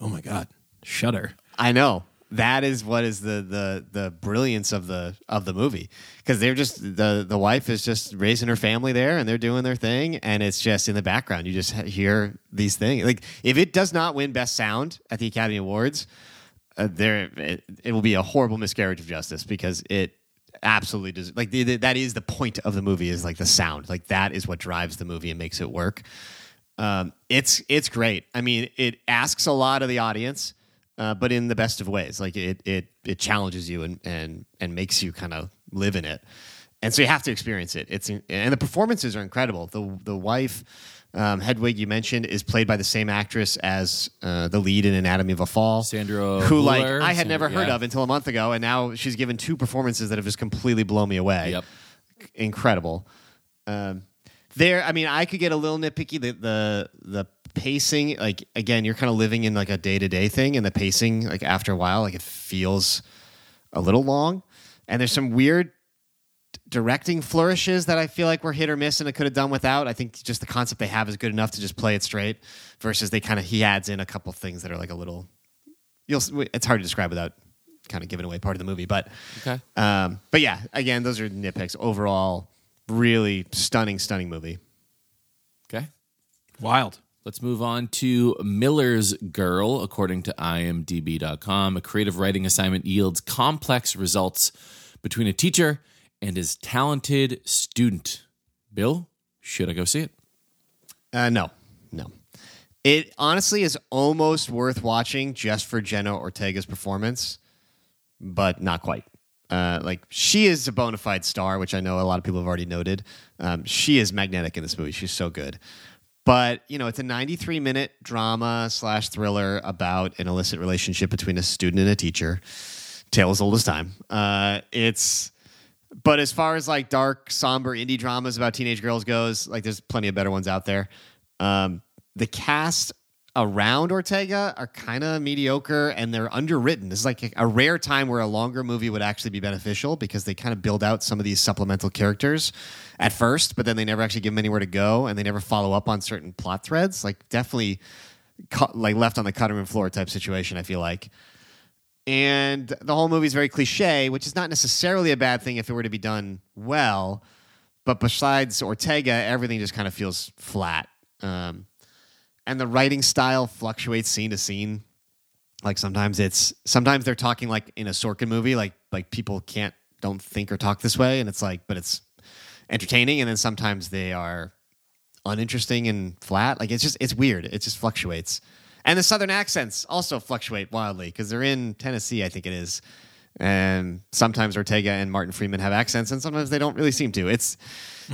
oh 0.00 0.08
my 0.08 0.20
god 0.22 0.48
shudder 0.82 1.32
i 1.58 1.70
know 1.72 2.02
that 2.36 2.64
is 2.64 2.84
what 2.84 3.04
is 3.04 3.20
the 3.20 3.42
the 3.42 3.86
the 3.92 4.10
brilliance 4.10 4.72
of 4.72 4.86
the 4.86 5.16
of 5.28 5.44
the 5.44 5.52
movie. 5.52 5.90
Because 6.18 6.40
they're 6.40 6.54
just 6.54 6.80
the 6.82 7.24
the 7.26 7.38
wife 7.38 7.68
is 7.68 7.84
just 7.84 8.14
raising 8.14 8.48
her 8.48 8.56
family 8.56 8.92
there 8.92 9.18
and 9.18 9.28
they're 9.28 9.38
doing 9.38 9.64
their 9.64 9.76
thing 9.76 10.16
and 10.16 10.42
it's 10.42 10.60
just 10.60 10.88
in 10.88 10.94
the 10.94 11.02
background. 11.02 11.46
You 11.46 11.52
just 11.52 11.72
hear 11.72 12.38
these 12.52 12.76
things. 12.76 13.04
Like 13.04 13.22
if 13.42 13.56
it 13.56 13.72
does 13.72 13.92
not 13.92 14.14
win 14.14 14.32
best 14.32 14.56
sound 14.56 14.98
at 15.10 15.18
the 15.18 15.26
Academy 15.26 15.56
Awards 15.56 16.06
uh, 16.76 16.88
there 16.90 17.30
it, 17.36 17.64
it 17.84 17.92
will 17.92 18.02
be 18.02 18.14
a 18.14 18.22
horrible 18.22 18.58
miscarriage 18.58 19.00
of 19.00 19.06
justice 19.06 19.44
because 19.44 19.82
it 19.90 20.14
absolutely 20.62 21.12
does 21.12 21.34
like 21.36 21.50
the, 21.50 21.62
the, 21.64 21.76
that 21.76 21.96
is 21.96 22.14
the 22.14 22.20
point 22.20 22.58
of 22.60 22.74
the 22.74 22.82
movie 22.82 23.08
is 23.08 23.24
like 23.24 23.36
the 23.36 23.46
sound. 23.46 23.88
Like 23.88 24.06
that 24.06 24.32
is 24.32 24.46
what 24.46 24.58
drives 24.58 24.96
the 24.96 25.04
movie 25.04 25.30
and 25.30 25.38
makes 25.38 25.60
it 25.60 25.70
work. 25.70 26.02
Um, 26.78 27.12
it's 27.28 27.62
it's 27.68 27.88
great. 27.88 28.24
I 28.34 28.40
mean 28.40 28.70
it 28.76 28.98
asks 29.06 29.46
a 29.46 29.52
lot 29.52 29.82
of 29.82 29.88
the 29.88 29.98
audience 29.98 30.54
uh, 30.98 31.14
but 31.14 31.32
in 31.32 31.48
the 31.48 31.54
best 31.54 31.80
of 31.80 31.88
ways 31.88 32.20
like 32.20 32.36
it 32.36 32.60
it 32.64 32.86
it 33.04 33.18
challenges 33.18 33.68
you 33.68 33.82
and 33.82 34.00
and 34.04 34.44
and 34.60 34.74
makes 34.74 35.02
you 35.02 35.12
kind 35.12 35.34
of 35.34 35.50
live 35.72 35.96
in 35.96 36.04
it 36.04 36.22
and 36.82 36.92
so 36.92 37.02
you 37.02 37.08
have 37.08 37.22
to 37.22 37.30
experience 37.30 37.74
it 37.76 37.86
it's 37.90 38.10
and 38.10 38.52
the 38.52 38.56
performances 38.56 39.16
are 39.16 39.22
incredible 39.22 39.66
the 39.66 39.98
the 40.04 40.16
wife 40.16 40.64
um, 41.14 41.40
Hedwig, 41.40 41.78
you 41.78 41.86
mentioned, 41.86 42.24
is 42.24 42.42
played 42.42 42.66
by 42.66 42.78
the 42.78 42.84
same 42.84 43.10
actress 43.10 43.58
as 43.58 44.08
uh, 44.22 44.48
the 44.48 44.58
lead 44.58 44.86
in 44.86 44.94
Anatomy 44.94 45.34
of 45.34 45.40
a 45.40 45.46
Fall, 45.46 45.82
Sandra 45.82 46.40
who 46.40 46.60
like 46.60 46.84
I 46.84 47.12
had 47.12 47.28
never 47.28 47.50
heard 47.50 47.68
yeah. 47.68 47.74
of 47.74 47.82
until 47.82 48.02
a 48.02 48.06
month 48.06 48.28
ago, 48.28 48.52
and 48.52 48.62
now 48.62 48.94
she's 48.94 49.14
given 49.14 49.36
two 49.36 49.56
performances 49.56 50.08
that 50.08 50.16
have 50.16 50.24
just 50.24 50.38
completely 50.38 50.84
blown 50.84 51.10
me 51.10 51.18
away. 51.18 51.50
Yep. 51.50 51.64
incredible. 52.34 53.06
Um, 53.66 54.04
there, 54.56 54.82
I 54.82 54.92
mean, 54.92 55.06
I 55.06 55.26
could 55.26 55.40
get 55.40 55.52
a 55.52 55.56
little 55.56 55.78
nitpicky. 55.78 56.18
The 56.18 56.32
the 56.32 56.90
the 57.02 57.26
pacing, 57.54 58.16
like 58.18 58.46
again, 58.56 58.84
you're 58.84 58.94
kind 58.94 59.10
of 59.10 59.16
living 59.16 59.44
in 59.44 59.54
like 59.54 59.70
a 59.70 59.76
day 59.78 59.98
to 59.98 60.08
day 60.08 60.28
thing, 60.28 60.56
and 60.56 60.64
the 60.64 60.70
pacing, 60.70 61.26
like 61.26 61.42
after 61.42 61.72
a 61.72 61.76
while, 61.76 62.02
like 62.02 62.14
it 62.14 62.22
feels 62.22 63.02
a 63.72 63.80
little 63.80 64.02
long, 64.04 64.42
and 64.88 65.00
there's 65.00 65.12
some 65.12 65.30
weird 65.30 65.72
directing 66.68 67.20
flourishes 67.22 67.86
that 67.86 67.98
I 67.98 68.06
feel 68.06 68.26
like 68.26 68.44
were 68.44 68.52
hit 68.52 68.68
or 68.70 68.76
miss 68.76 69.00
and 69.00 69.08
it 69.08 69.12
could 69.12 69.24
have 69.26 69.34
done 69.34 69.50
without. 69.50 69.88
I 69.88 69.92
think 69.92 70.22
just 70.22 70.40
the 70.40 70.46
concept 70.46 70.78
they 70.78 70.86
have 70.86 71.08
is 71.08 71.16
good 71.16 71.30
enough 71.32 71.50
to 71.52 71.60
just 71.60 71.76
play 71.76 71.94
it 71.94 72.02
straight 72.02 72.38
versus 72.80 73.10
they 73.10 73.20
kind 73.20 73.38
of 73.38 73.44
he 73.46 73.62
adds 73.64 73.88
in 73.88 74.00
a 74.00 74.06
couple 74.06 74.32
things 74.32 74.62
that 74.62 74.70
are 74.72 74.76
like 74.76 74.90
a 74.90 74.94
little 74.94 75.28
you'll 76.08 76.20
it's 76.52 76.66
hard 76.66 76.80
to 76.80 76.82
describe 76.82 77.10
without 77.10 77.32
kind 77.88 78.02
of 78.02 78.08
giving 78.08 78.24
away 78.24 78.38
part 78.38 78.54
of 78.54 78.58
the 78.58 78.64
movie 78.64 78.86
but 78.86 79.08
Okay. 79.38 79.60
um 79.76 80.20
but 80.30 80.40
yeah 80.40 80.60
again 80.72 81.02
those 81.02 81.20
are 81.20 81.28
nitpicks 81.28 81.74
overall 81.78 82.50
really 82.88 83.46
stunning 83.52 83.98
stunning 83.98 84.28
movie 84.28 84.58
Okay. 85.72 85.86
Wild. 86.60 87.00
Let's 87.24 87.40
move 87.40 87.62
on 87.62 87.86
to 87.88 88.36
Miller's 88.42 89.12
Girl. 89.14 89.82
According 89.82 90.24
to 90.24 90.34
imdb.com, 90.38 91.76
a 91.76 91.80
creative 91.80 92.18
writing 92.18 92.44
assignment 92.44 92.84
yields 92.84 93.20
complex 93.20 93.94
results 93.94 94.50
between 95.02 95.28
a 95.28 95.32
teacher 95.32 95.80
and 96.20 96.36
his 96.36 96.56
talented 96.56 97.40
student. 97.44 98.24
Bill, 98.74 99.08
should 99.40 99.68
I 99.68 99.72
go 99.72 99.84
see 99.84 100.00
it? 100.00 100.10
uh 101.12 101.28
no 101.28 101.50
no 101.92 102.06
it 102.84 103.12
honestly 103.18 103.62
is 103.62 103.76
almost 103.90 104.48
worth 104.48 104.82
watching 104.82 105.34
just 105.34 105.66
for 105.66 105.80
Jenna 105.82 106.16
Ortega's 106.16 106.64
performance 106.64 107.38
but 108.22 108.62
not 108.62 108.80
quite. 108.82 109.04
Uh, 109.50 109.80
like 109.82 110.00
she 110.08 110.46
is 110.46 110.66
a 110.66 110.72
bona 110.72 110.96
fide 110.96 111.24
star, 111.24 111.58
which 111.58 111.74
I 111.74 111.80
know 111.80 112.00
a 112.00 112.02
lot 112.02 112.16
of 112.16 112.24
people 112.24 112.40
have 112.40 112.46
already 112.46 112.64
noted. 112.64 113.02
Um, 113.38 113.64
she 113.64 113.98
is 113.98 114.10
magnetic 114.10 114.56
in 114.56 114.62
this 114.62 114.78
movie. 114.78 114.92
She's 114.92 115.10
so 115.10 115.28
good. 115.28 115.58
But 116.24 116.62
you 116.68 116.78
know, 116.78 116.86
it's 116.86 116.98
a 116.98 117.04
93 117.04 117.60
minute 117.60 117.92
drama 118.02 118.68
slash 118.70 119.08
thriller 119.08 119.60
about 119.64 120.18
an 120.18 120.28
illicit 120.28 120.60
relationship 120.60 121.10
between 121.10 121.38
a 121.38 121.42
student 121.42 121.80
and 121.80 121.88
a 121.88 121.96
teacher. 121.96 122.40
Tale 123.10 123.30
as 123.30 123.40
old 123.40 123.54
as 123.54 123.64
time. 123.64 123.92
Uh, 124.08 124.60
it's 124.70 125.32
but 126.02 126.20
as 126.20 126.32
far 126.32 126.56
as 126.56 126.68
like 126.68 126.88
dark, 126.88 127.30
somber 127.30 127.76
indie 127.76 127.98
dramas 127.98 128.36
about 128.36 128.54
teenage 128.54 128.80
girls 128.80 129.04
goes, 129.04 129.46
like 129.46 129.62
there's 129.62 129.80
plenty 129.80 130.08
of 130.08 130.14
better 130.14 130.30
ones 130.30 130.48
out 130.48 130.64
there. 130.64 130.88
Um, 131.38 131.82
the 132.16 132.26
cast 132.26 132.92
around 133.34 133.92
Ortega 133.92 134.54
are 134.58 134.66
kind 134.66 135.02
of 135.02 135.22
mediocre 135.22 135.88
and 135.90 136.12
they're 136.12 136.32
underwritten. 136.32 136.90
This 136.90 136.98
is 137.00 137.04
like 137.04 137.32
a, 137.36 137.46
rare 137.46 137.78
time 137.78 138.08
where 138.08 138.20
a 138.20 138.26
longer 138.26 138.62
movie 138.62 138.90
would 138.90 139.00
actually 139.00 139.30
be 139.30 139.40
beneficial 139.40 139.96
because 139.96 140.24
they 140.24 140.34
kind 140.34 140.52
of 140.52 140.60
build 140.60 140.84
out 140.84 141.02
some 141.02 141.18
of 141.18 141.24
these 141.24 141.40
supplemental 141.40 141.88
characters 141.88 142.52
at 142.98 143.12
first, 143.12 143.56
but 143.56 143.64
then 143.64 143.76
they 143.76 143.84
never 143.84 144.02
actually 144.02 144.20
give 144.20 144.32
them 144.32 144.38
anywhere 144.38 144.60
to 144.60 144.66
go 144.66 145.06
and 145.06 145.18
they 145.18 145.22
never 145.22 145.40
follow 145.40 145.72
up 145.72 145.88
on 145.88 146.00
certain 146.00 146.32
plot 146.34 146.64
threads. 146.64 147.04
Like 147.04 147.26
definitely 147.30 147.80
cut, 148.50 148.76
like 148.76 148.96
left 148.96 149.16
on 149.18 149.24
the 149.24 149.32
cutting 149.32 149.56
room 149.56 149.66
floor 149.66 149.88
type 149.88 150.10
situation. 150.10 150.58
I 150.58 150.62
feel 150.62 150.80
like 150.80 151.08
and 152.06 152.66
the 152.80 152.94
whole 152.94 153.08
movie 153.08 153.26
is 153.26 153.34
very 153.34 153.48
cliche, 153.48 154.08
which 154.08 154.26
is 154.26 154.34
not 154.34 154.50
necessarily 154.50 155.12
a 155.12 155.16
bad 155.16 155.42
thing 155.42 155.56
if 155.56 155.70
it 155.70 155.72
were 155.72 155.84
to 155.84 155.90
be 155.90 155.98
done 155.98 156.40
well. 156.56 157.22
But 157.84 158.00
besides 158.00 158.62
Ortega, 158.62 159.12
everything 159.12 159.58
just 159.60 159.74
kind 159.74 159.86
of 159.86 159.94
feels 159.94 160.32
flat. 160.36 160.88
Um, 161.20 161.66
and 162.46 162.58
the 162.58 162.66
writing 162.66 163.02
style 163.02 163.46
fluctuates 163.46 164.08
scene 164.08 164.30
to 164.30 164.38
scene. 164.38 164.84
Like 165.62 165.78
sometimes 165.78 166.18
it's 166.18 166.52
sometimes 166.64 167.04
they're 167.04 167.14
talking 167.14 167.48
like 167.48 167.70
in 167.76 167.86
a 167.86 167.90
Sorkin 167.90 168.28
movie, 168.28 168.56
like 168.56 168.72
like 168.90 169.10
people 169.10 169.40
can't 169.40 169.74
don't 170.00 170.20
think 170.20 170.50
or 170.50 170.56
talk 170.56 170.80
this 170.80 170.98
way, 170.98 171.20
and 171.20 171.28
it's 171.28 171.40
like, 171.42 171.66
but 171.66 171.76
it's 171.76 172.00
entertaining. 172.68 173.20
And 173.20 173.28
then 173.28 173.36
sometimes 173.36 173.90
they 173.90 174.12
are 174.12 174.52
uninteresting 175.24 175.86
and 175.88 176.16
flat. 176.20 176.58
Like 176.58 176.70
it's 176.70 176.82
just 176.82 176.96
it's 177.00 177.14
weird. 177.14 177.44
It 177.44 177.60
just 177.60 177.78
fluctuates. 177.78 178.40
And 178.84 178.98
the 178.98 179.02
southern 179.04 179.30
accents 179.30 179.86
also 179.88 180.18
fluctuate 180.18 180.72
wildly 180.72 181.06
because 181.06 181.30
they're 181.30 181.44
in 181.44 181.74
Tennessee, 181.74 182.24
I 182.24 182.28
think 182.28 182.46
it 182.46 182.52
is. 182.52 182.82
And 183.38 184.02
sometimes 184.12 184.56
Ortega 184.56 184.90
and 184.90 185.10
Martin 185.10 185.32
Freeman 185.32 185.60
have 185.60 185.72
accents, 185.72 186.10
and 186.10 186.20
sometimes 186.20 186.50
they 186.50 186.58
don't 186.58 186.76
really 186.76 186.92
seem 186.92 187.12
to. 187.12 187.28
It's 187.28 187.56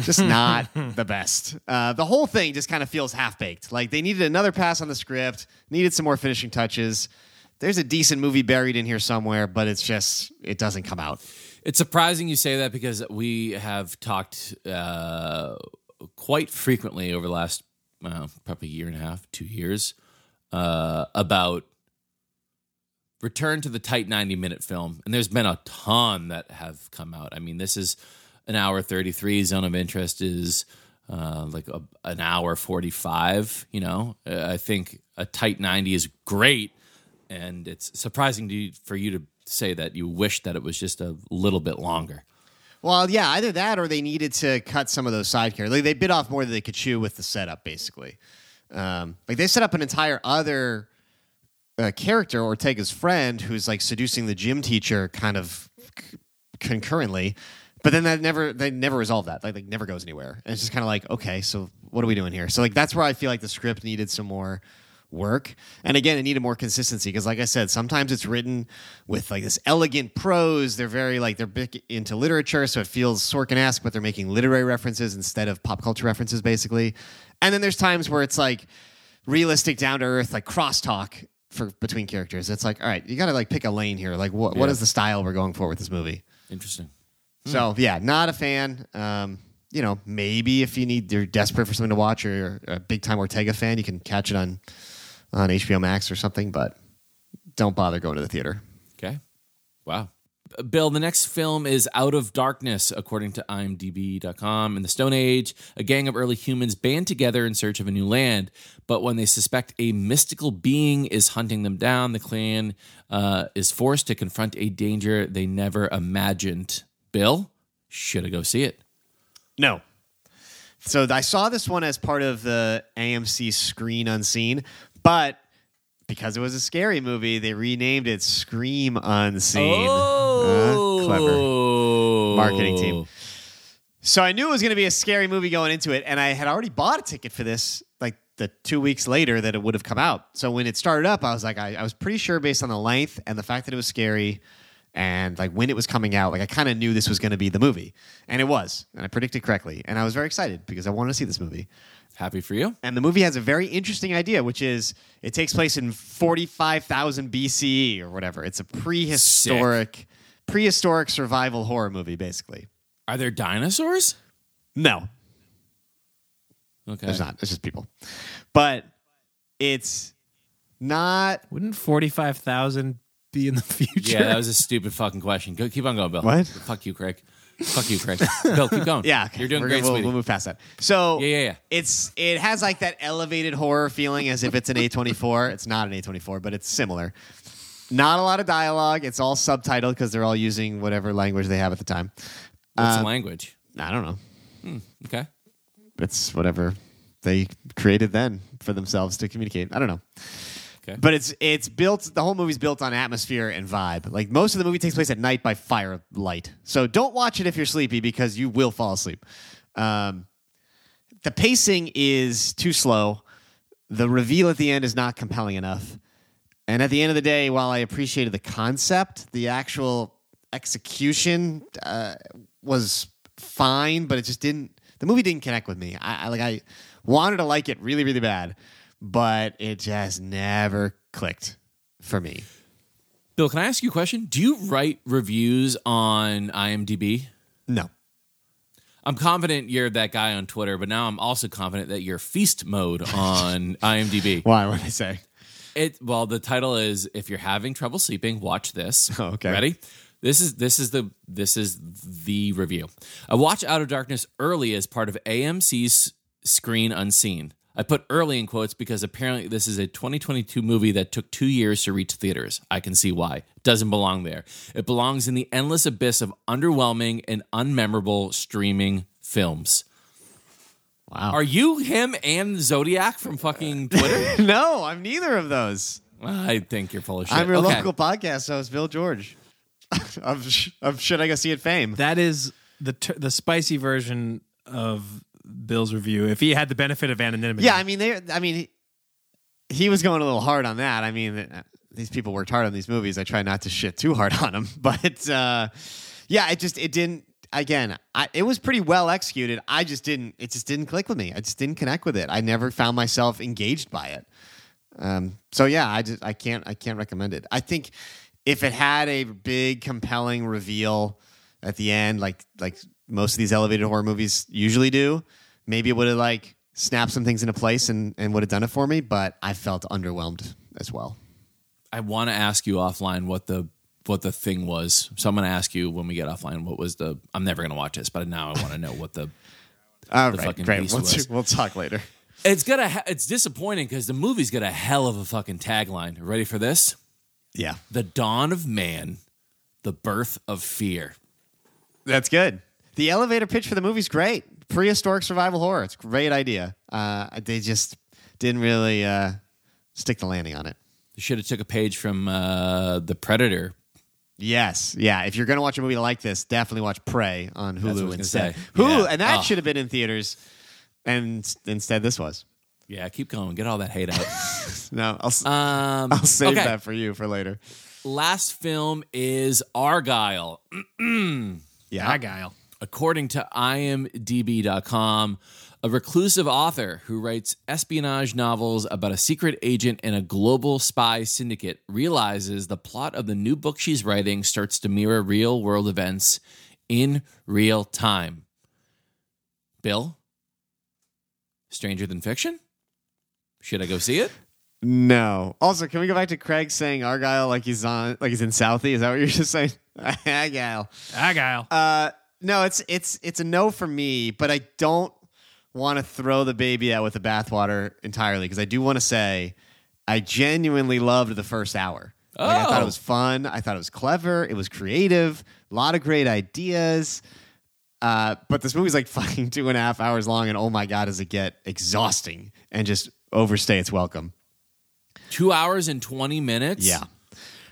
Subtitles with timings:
[0.02, 1.56] just not the best.
[1.66, 3.72] Uh, the whole thing just kind of feels half baked.
[3.72, 7.08] Like they needed another pass on the script, needed some more finishing touches.
[7.58, 11.20] There's a decent movie buried in here somewhere, but it's just it doesn't come out.
[11.64, 15.56] It's surprising you say that because we have talked uh,
[16.16, 17.64] quite frequently over the last
[18.04, 19.94] uh, probably year and a half, two years,
[20.52, 21.64] uh, about
[23.20, 25.00] return to the tight 90 minute film.
[25.04, 27.30] And there's been a ton that have come out.
[27.32, 27.96] I mean, this is
[28.46, 29.44] an hour 33.
[29.44, 30.64] Zone of Interest is
[31.10, 33.66] uh, like a, an hour 45.
[33.72, 36.72] You know, Uh, I think a tight 90 is great.
[37.30, 40.78] And it's surprising to you, for you to say that you wish that it was
[40.78, 42.24] just a little bit longer.
[42.80, 45.76] Well, yeah, either that or they needed to cut some of those side characters.
[45.76, 48.18] Like, they bit off more than they could chew with the setup, basically.
[48.70, 50.88] Um, like they set up an entire other
[51.78, 56.18] uh, character, Ortega's friend, who's like seducing the gym teacher, kind of c-
[56.60, 57.36] concurrently.
[57.82, 59.44] But then that never they never resolve that.
[59.44, 60.42] Like, like never goes anywhere.
[60.44, 62.48] And it's just kind of like, okay, so what are we doing here?
[62.48, 64.60] So like that's where I feel like the script needed some more
[65.10, 65.54] work.
[65.84, 68.66] And again, it needed more consistency because, like I said, sometimes it's written
[69.06, 70.76] with like this elegant prose.
[70.76, 74.64] They're very like they're big into literature, so it feels Sorkin-esque, but they're making literary
[74.64, 76.94] references instead of pop culture references, basically.
[77.40, 78.66] And then there's times where it's like
[79.26, 81.24] realistic, down to earth, like crosstalk
[81.58, 82.48] for between characters.
[82.48, 84.14] It's like, all right, you got to like pick a lane here.
[84.14, 84.72] Like, what what Yeah.
[84.72, 86.22] is the style we're going for with this movie?
[86.50, 86.88] Interesting.
[87.46, 88.86] So yeah, not a fan.
[88.94, 89.38] Um,
[89.70, 92.80] you know, maybe if you need you're desperate for something to watch or you're a
[92.80, 94.60] big time Ortega fan, you can catch it on
[95.32, 96.78] on HBO Max or something, but
[97.56, 98.62] don't bother going to the theater.
[98.94, 99.18] Okay.
[99.84, 100.08] Wow.
[100.62, 104.76] Bill, the next film is Out of Darkness, according to IMDb.com.
[104.76, 107.90] In the Stone Age, a gang of early humans band together in search of a
[107.90, 108.50] new land.
[108.86, 112.74] But when they suspect a mystical being is hunting them down, the clan
[113.10, 116.84] uh, is forced to confront a danger they never imagined.
[117.12, 117.50] Bill,
[117.88, 118.80] should I go see it?
[119.58, 119.80] No.
[120.80, 124.64] So I saw this one as part of the AMC Screen Unseen,
[125.02, 125.38] but
[126.06, 129.86] because it was a scary movie, they renamed it Scream Unseen.
[130.48, 132.36] Uh, clever.
[132.36, 133.04] Marketing team.
[134.00, 136.18] So I knew it was going to be a scary movie going into it, and
[136.18, 139.62] I had already bought a ticket for this like the two weeks later that it
[139.62, 140.26] would have come out.
[140.34, 142.68] So when it started up, I was like, I, I was pretty sure based on
[142.68, 144.40] the length and the fact that it was scary
[144.94, 147.30] and like when it was coming out, like I kind of knew this was going
[147.30, 147.94] to be the movie,
[148.26, 151.10] and it was, and I predicted correctly, and I was very excited because I wanted
[151.10, 151.68] to see this movie.
[152.16, 152.74] Happy for you.
[152.82, 157.30] And the movie has a very interesting idea, which is it takes place in 45,000
[157.30, 158.44] BCE or whatever.
[158.44, 160.07] It's a prehistoric,
[160.48, 162.66] prehistoric survival horror movie, basically.
[163.06, 164.16] Are there dinosaurs?
[164.74, 165.08] No,
[166.88, 167.06] Okay.
[167.06, 167.36] there's not.
[167.40, 167.86] It's just people,
[168.52, 168.84] but
[169.58, 170.14] it's
[170.80, 171.42] not.
[171.50, 172.98] Wouldn't forty five thousand
[173.32, 174.12] be in the future?
[174.18, 175.54] Yeah, that was a stupid fucking question.
[175.54, 176.22] Go, keep on going, Bill.
[176.22, 176.46] What?
[176.46, 177.20] Fuck you, Craig.
[177.60, 178.20] Fuck you, Craig.
[178.44, 179.04] Bill, keep going.
[179.04, 179.40] Yeah, okay.
[179.40, 180.60] you're doing We're great, gonna- we'll, we'll move past that.
[180.78, 181.54] So Yeah, yeah, yeah.
[181.70, 185.50] It's it has like that elevated horror feeling as if it's an A24.
[185.50, 187.12] It's not an A24, but it's similar.
[187.90, 189.04] Not a lot of dialogue.
[189.04, 192.12] It's all subtitled because they're all using whatever language they have at the time.
[192.74, 193.56] What's the language?
[193.78, 194.80] I don't know.
[195.06, 195.26] Okay.
[195.98, 196.74] It's whatever
[197.22, 199.74] they created then for themselves to communicate.
[199.74, 200.00] I don't know.
[200.86, 200.96] Okay.
[201.00, 202.10] But it's it's built.
[202.14, 204.10] The whole movie's built on atmosphere and vibe.
[204.10, 206.52] Like most of the movie takes place at night by firelight.
[206.64, 209.24] So don't watch it if you're sleepy because you will fall asleep.
[209.74, 210.26] Um,
[211.24, 213.22] the pacing is too slow.
[213.90, 215.98] The reveal at the end is not compelling enough.
[216.68, 220.14] And at the end of the day, while I appreciated the concept, the actual
[220.52, 222.16] execution uh,
[222.62, 223.06] was
[223.38, 224.78] fine, but it just didn't.
[224.98, 225.96] The movie didn't connect with me.
[225.98, 226.60] I, I like I
[227.06, 228.54] wanted to like it really, really bad,
[229.00, 231.56] but it just never clicked
[232.02, 232.44] for me.
[233.34, 234.26] Bill, can I ask you a question?
[234.26, 237.28] Do you write reviews on IMDb?
[237.66, 237.88] No.
[239.04, 242.66] I'm confident you're that guy on Twitter, but now I'm also confident that you're feast
[242.66, 244.44] mode on IMDb.
[244.44, 244.66] Why?
[244.66, 245.20] What did I say?
[245.74, 249.50] It well, the title is "If you're having trouble sleeping, watch this." Oh, okay.
[249.50, 249.76] ready?
[250.20, 251.78] This is this is the this is
[252.24, 252.88] the review.
[253.28, 256.12] I watched Out of Darkness early as part of AMC's
[256.44, 257.52] Screen Unseen.
[257.76, 261.46] I put early in quotes because apparently this is a 2022 movie that took two
[261.46, 262.60] years to reach theaters.
[262.68, 263.44] I can see why.
[263.56, 264.44] It doesn't belong there.
[264.74, 269.84] It belongs in the endless abyss of underwhelming and unmemorable streaming films.
[271.10, 271.30] Wow.
[271.32, 274.42] Are you him and Zodiac from fucking Twitter?
[274.42, 276.00] no, I'm neither of those.
[276.22, 277.36] I think you're full of shit.
[277.38, 277.76] I'm your Okay.
[277.76, 279.36] local podcast host, Bill George.
[280.22, 280.46] of,
[280.82, 281.94] of Should I Go See It fame.
[281.94, 285.24] That is the t- the spicy version of
[285.64, 286.26] Bill's review.
[286.26, 288.20] If he had the benefit of anonymity, Yeah, I mean, they.
[288.30, 288.70] I mean, he,
[289.70, 291.04] he was going a little hard on that.
[291.04, 293.16] I mean, uh, these people worked hard on these movies.
[293.16, 295.68] I try not to shit too hard on them, but uh,
[296.28, 297.24] yeah, it just it didn't.
[297.52, 299.60] Again, I, it was pretty well executed.
[299.66, 300.34] I just didn't.
[300.38, 301.32] It just didn't click with me.
[301.34, 302.26] I just didn't connect with it.
[302.28, 304.26] I never found myself engaged by it.
[304.98, 307.46] Um, so yeah, I just I can't I can't recommend it.
[307.50, 307.90] I think
[308.44, 311.20] if it had a big compelling reveal
[311.62, 312.76] at the end, like like
[313.08, 315.22] most of these elevated horror movies usually do,
[315.66, 318.62] maybe it would have like snapped some things into place and, and would have done
[318.62, 319.00] it for me.
[319.00, 321.16] But I felt underwhelmed as well.
[321.92, 323.68] I want to ask you offline what the
[324.06, 325.10] what the thing was.
[325.16, 327.18] So I'm going to ask you when we get offline what was the.
[327.34, 329.30] I'm never going to watch this, but now I want to know what the.
[330.12, 330.80] All The right, fucking great.
[330.80, 331.28] beast We'll, was.
[331.28, 332.00] we'll talk later.
[332.44, 333.02] It's got a.
[333.10, 336.16] It's disappointing because the movie's got a hell of a fucking tagline.
[336.20, 336.96] Ready for this?
[337.54, 339.16] Yeah, The dawn of man,
[339.82, 341.14] the birth of fear.
[342.04, 342.62] that's good.
[342.94, 344.68] The elevator pitch for the movie's great.
[344.68, 345.82] Prehistoric survival horror.
[345.84, 346.76] It's a great idea.
[346.92, 347.96] Uh, they just
[348.38, 349.32] didn't really uh,
[349.94, 350.76] stick the landing on it.
[351.16, 353.74] They should have took a page from uh, the Predator.
[354.38, 355.24] Yes, yeah.
[355.24, 358.00] If you're gonna watch a movie like this, definitely watch Prey on That's what I
[358.00, 358.54] Hulu instead.
[358.54, 358.60] say.
[358.74, 359.06] Hulu, Yeah.
[359.10, 359.42] and that Oh.
[359.42, 360.36] should have been in theaters,
[361.04, 362.44] and instead this was.
[362.86, 363.54] Yeah, keep going.
[363.54, 364.26] Get all that hate out.
[364.92, 366.64] No, I'll, Um, I'll save okay.
[366.64, 367.58] that for you for later.
[368.04, 370.58] Last film is Argylle.
[371.90, 372.52] Yeah, Argylle.
[372.80, 375.38] According to IMDb.com,
[375.82, 381.22] a reclusive author who writes espionage novels about a secret agent and a global spy
[381.22, 385.88] syndicate realizes the plot of the new book she's writing starts to mirror real world
[385.88, 386.40] events
[386.88, 388.44] in real time.
[389.82, 390.16] Bill?
[391.70, 392.58] Stranger Than Fiction?
[393.60, 394.32] Should I go see it?
[394.82, 395.56] No.
[395.60, 398.50] Also, can we go back to Craig saying Argylle like he's on like he's in
[398.50, 398.92] Southie?
[398.94, 399.72] Is that what you're just saying?
[399.98, 400.88] Argylle.
[401.12, 401.66] Argylle.
[401.70, 402.10] Uh,
[402.40, 405.12] no, it's it's it's a no for me, but I don't
[405.74, 409.00] want to throw the baby out with the bathwater entirely because I do want to
[409.00, 409.54] say
[410.06, 412.14] I genuinely loved the first hour.
[412.38, 412.82] Like, I thought Oh.
[412.82, 413.46] it was fun.
[413.46, 414.44] I thought it was clever.
[414.44, 415.42] It was creative.
[415.70, 417.20] A lot of great ideas.
[418.00, 420.86] Uh, but this movie's like fucking two and a half hours long, and oh my
[420.86, 424.32] god, does it get exhausting and just overstay its welcome.
[425.30, 426.86] Two hours and 20 minutes?
[426.86, 427.02] Yeah.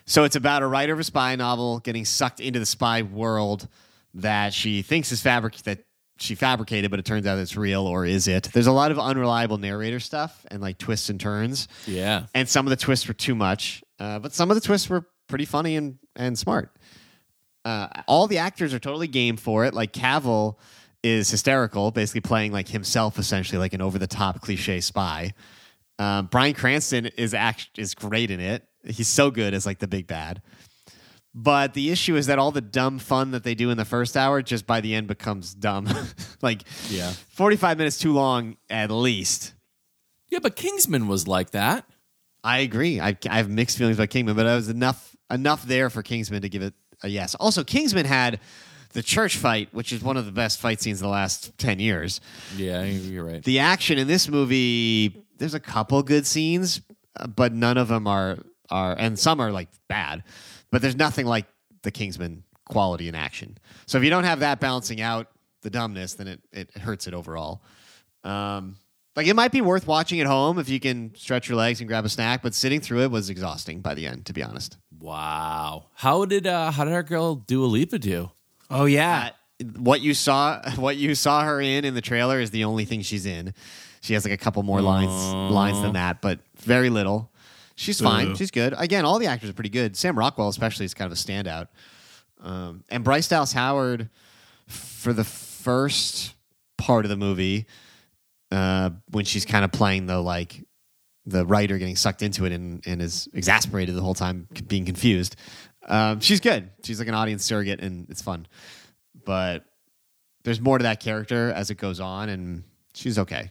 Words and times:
So 0.05 0.25
it's 0.25 0.37
about 0.37 0.63
a 0.63 0.67
writer 0.67 0.93
of 0.93 0.99
a 1.01 1.05
spy 1.05 1.35
novel 1.37 1.79
getting 1.79 2.05
sucked 2.05 2.41
into 2.41 2.59
the 2.59 2.67
spy 2.67 3.03
world 3.03 3.69
that 4.15 4.53
she 4.53 4.83
thinks 4.83 5.11
is 5.13 5.21
fabric 5.21 5.57
that 5.59 5.85
she 6.19 6.35
fabricated, 6.35 6.91
but 6.91 6.99
it 7.01 7.05
turns 7.05 7.27
out 7.27 7.39
it's 7.39 7.57
real, 7.57 7.87
or 7.87 8.05
is 8.07 8.27
it? 8.29 8.45
There's 8.53 8.67
a 8.67 8.73
lot 8.73 8.91
of 8.91 8.99
unreliable 8.99 9.59
narrator 9.59 10.01
stuff 10.01 10.45
and 10.51 10.61
like 10.63 10.79
twists 10.79 11.09
and 11.11 11.21
turns, 11.21 11.69
Yeah. 11.87 12.27
and 12.35 12.49
some 12.49 12.67
of 12.67 12.71
the 12.71 12.77
twists 12.77 13.07
were 13.09 13.15
too 13.15 13.35
much, 13.35 13.83
uh, 13.99 14.19
but 14.19 14.33
some 14.33 14.51
of 14.51 14.55
the 14.55 14.61
twists 14.61 14.89
were 14.89 15.07
pretty 15.29 15.45
funny 15.45 15.77
and 15.77 15.99
and 16.17 16.39
smart. 16.39 16.75
Uh, 17.65 17.89
all 18.07 18.27
the 18.29 18.39
actors 18.39 18.73
are 18.73 18.79
totally 18.79 19.09
game 19.09 19.37
for 19.37 19.65
it. 19.65 19.75
Like 19.75 19.93
Cavill 19.93 20.57
is 21.03 21.31
hysterical, 21.31 21.91
basically 21.91 22.21
playing 22.21 22.53
like 22.53 22.69
himself, 22.69 23.19
essentially 23.19 23.59
like 23.59 23.73
an 23.75 23.83
over 23.83 23.99
the 23.99 24.07
top 24.07 24.41
cliche 24.41 24.81
spy. 24.81 25.35
Um, 25.99 26.27
Bryan 26.27 26.55
Cranston 26.55 27.07
is 27.07 27.35
act 27.35 27.71
is 27.79 27.95
great 27.95 28.31
in 28.31 28.41
it. 28.41 28.65
He's 28.85 29.09
so 29.09 29.31
good 29.31 29.53
as 29.55 29.67
like 29.67 29.79
the 29.81 29.89
big 29.89 30.07
bad. 30.07 30.43
But 31.39 31.75
the 31.75 31.91
issue 31.91 32.17
is 32.17 32.27
that 32.29 32.39
all 32.39 32.51
the 32.51 32.63
dumb 32.63 32.99
fun 32.99 33.33
that 33.33 33.45
they 33.45 33.55
do 33.55 33.69
in 33.69 33.77
the 33.77 33.85
first 33.85 34.17
hour 34.17 34.41
just 34.41 34.67
by 34.67 34.81
the 34.81 34.95
end 34.95 35.07
becomes 35.07 35.53
dumb. 35.55 35.87
like 36.43 36.63
Yeah. 36.89 37.11
45 37.11 37.77
minutes 37.77 37.99
too 37.99 38.15
long 38.15 38.57
at 38.71 38.91
least. 38.91 39.53
Yeah, 40.31 40.39
but 40.41 40.57
Kingsman 40.57 41.09
was 41.09 41.29
like 41.29 41.51
that. 41.51 41.85
I 42.43 42.59
agree. 42.61 43.01
I, 43.01 43.17
I 43.29 43.37
have 43.37 43.51
mixed 43.51 43.77
feelings 43.77 43.99
about 43.99 44.09
Kingsman, 44.11 44.35
but 44.35 44.47
I 44.47 44.55
was 44.57 44.69
enough 44.71 45.15
enough 45.31 45.65
there 45.67 45.91
for 45.91 46.03
Kingsman 46.03 46.41
to 46.43 46.49
give 46.49 46.63
it 46.63 46.73
a 47.03 47.09
yes. 47.09 47.35
Also, 47.35 47.63
Kingsman 47.65 48.07
had 48.07 48.41
the 48.95 49.03
church 49.03 49.37
fight, 49.37 49.69
which 49.75 49.93
is 49.93 50.03
one 50.03 50.17
of 50.17 50.25
the 50.25 50.33
best 50.33 50.59
fight 50.59 50.81
scenes 50.81 51.01
of 51.01 51.03
the 51.03 51.11
last 51.11 51.59
10 51.59 51.81
years. 51.81 52.21
Yeah, 52.57 52.83
you're 52.85 53.25
right. 53.25 53.43
The 53.43 53.59
action 53.59 53.99
in 53.99 54.07
this 54.07 54.27
movie, 54.29 55.23
there's 55.37 55.53
a 55.55 55.61
couple 55.61 56.03
good 56.03 56.27
scenes, 56.27 56.81
but 57.35 57.53
none 57.53 57.77
of 57.77 57.89
them 57.89 58.07
are 58.07 58.39
are 58.71 58.97
and 58.99 59.19
some 59.19 59.39
are 59.41 59.53
like 59.53 59.69
bad, 59.89 60.25
but 60.71 60.83
there's 60.83 60.97
nothing 60.97 61.27
like 61.27 61.47
the 61.83 61.91
Kingsman 61.91 62.43
quality 62.69 63.09
in 63.09 63.15
action. 63.15 63.59
So 63.87 63.99
if 63.99 64.05
you 64.05 64.11
don't 64.11 64.25
have 64.25 64.41
that 64.41 64.61
balancing 64.61 65.01
out 65.01 65.29
the 65.63 65.71
dumbness, 65.71 66.15
then 66.15 66.27
it 66.29 66.41
it 66.53 66.71
hurts 66.79 67.07
it 67.07 67.15
overall. 67.15 67.63
Um 68.25 68.77
like 69.15 69.27
it 69.27 69.35
might 69.35 69.53
be 69.53 69.63
worth 69.63 69.87
watching 69.87 70.21
at 70.21 70.27
home 70.27 70.59
if 70.59 70.69
you 70.69 70.79
can 70.79 71.15
stretch 71.15 71.49
your 71.49 71.57
legs 71.57 71.81
and 71.81 71.89
grab 71.89 72.05
a 72.05 72.09
snack, 72.09 72.43
but 72.43 72.53
sitting 72.55 72.81
through 72.81 73.03
it 73.03 73.11
was 73.11 73.31
exhausting 73.31 73.81
by 73.81 73.95
the 73.95 74.07
end, 74.07 74.27
to 74.27 74.33
be 74.35 74.43
honest. 74.43 74.77
Wow. 74.99 75.87
How 75.95 76.25
did 76.25 76.47
uh 76.47 76.71
how 76.71 76.85
did 76.85 76.93
our 76.93 77.03
girl 77.03 77.35
Dua 77.37 77.67
Lipa 77.67 77.99
do? 77.99 78.31
oh 78.71 78.85
yeah. 78.85 79.31
Uh, 79.61 79.65
what 79.79 80.03
you 80.03 80.13
saw 80.13 80.61
what 80.77 80.97
you 80.97 81.15
saw 81.15 81.45
her 81.45 81.61
in 81.61 81.85
in 81.85 81.95
the 81.95 82.03
trailer 82.03 82.41
is 82.41 82.51
the 82.51 82.65
only 82.65 82.85
thing 82.85 83.01
she's 83.03 83.27
in. 83.27 83.55
She 84.03 84.15
has 84.15 84.25
like 84.25 84.35
a 84.35 84.37
couple 84.37 84.63
more 84.63 84.81
lines 84.81 85.33
lines 85.53 85.81
than 85.81 85.95
that, 85.95 86.21
but 86.21 86.41
very 86.59 86.91
little. 86.91 87.31
She's 87.77 88.01
fine. 88.01 88.35
She's 88.37 88.51
good. 88.51 88.75
Again, 88.77 89.05
all 89.05 89.19
the 89.19 89.27
actors 89.27 89.51
are 89.51 89.53
pretty 89.53 89.71
good. 89.71 89.97
Sam 89.97 90.19
Rockwell 90.19 90.49
especially 90.49 90.87
is 90.87 90.95
kind 90.95 91.13
of 91.13 91.17
a 91.17 91.21
standout. 91.21 91.69
Um, 92.41 92.85
and 92.89 93.05
Bryce 93.05 93.29
Dallas 93.29 93.53
Howard 93.53 94.09
for 94.67 95.13
the 95.13 95.25
first 95.25 96.35
part 96.79 97.05
of 97.05 97.11
the 97.11 97.17
movie 97.17 97.67
uh, 98.51 98.91
when 99.11 99.25
she's 99.25 99.45
kind 99.45 99.65
of 99.65 99.73
playing 99.73 100.07
the 100.07 100.21
like 100.21 100.65
the 101.27 101.45
writer 101.45 101.77
getting 101.77 101.97
sucked 101.97 102.23
into 102.23 102.45
it 102.45 102.53
and, 102.53 102.87
and 102.87 103.03
is 103.03 103.29
exasperated 103.35 103.95
the 103.95 104.01
whole 104.01 104.15
time 104.15 104.49
being 104.69 104.85
confused. 104.85 105.37
Um, 105.87 106.21
she's 106.21 106.41
good. 106.41 106.71
She's 106.83 106.99
like 106.99 107.09
an 107.09 107.15
audience 107.15 107.45
surrogate 107.45 107.81
and 107.81 108.09
it's 108.09 108.23
fun. 108.23 108.47
But 109.25 109.65
there's 110.45 110.61
more 110.61 110.79
to 110.79 110.85
that 110.85 111.01
character 111.01 111.53
as 111.53 111.71
it 111.71 111.77
goes 111.77 112.01
on 112.01 112.29
and 112.29 112.63
she's 112.95 113.19
okay. 113.19 113.51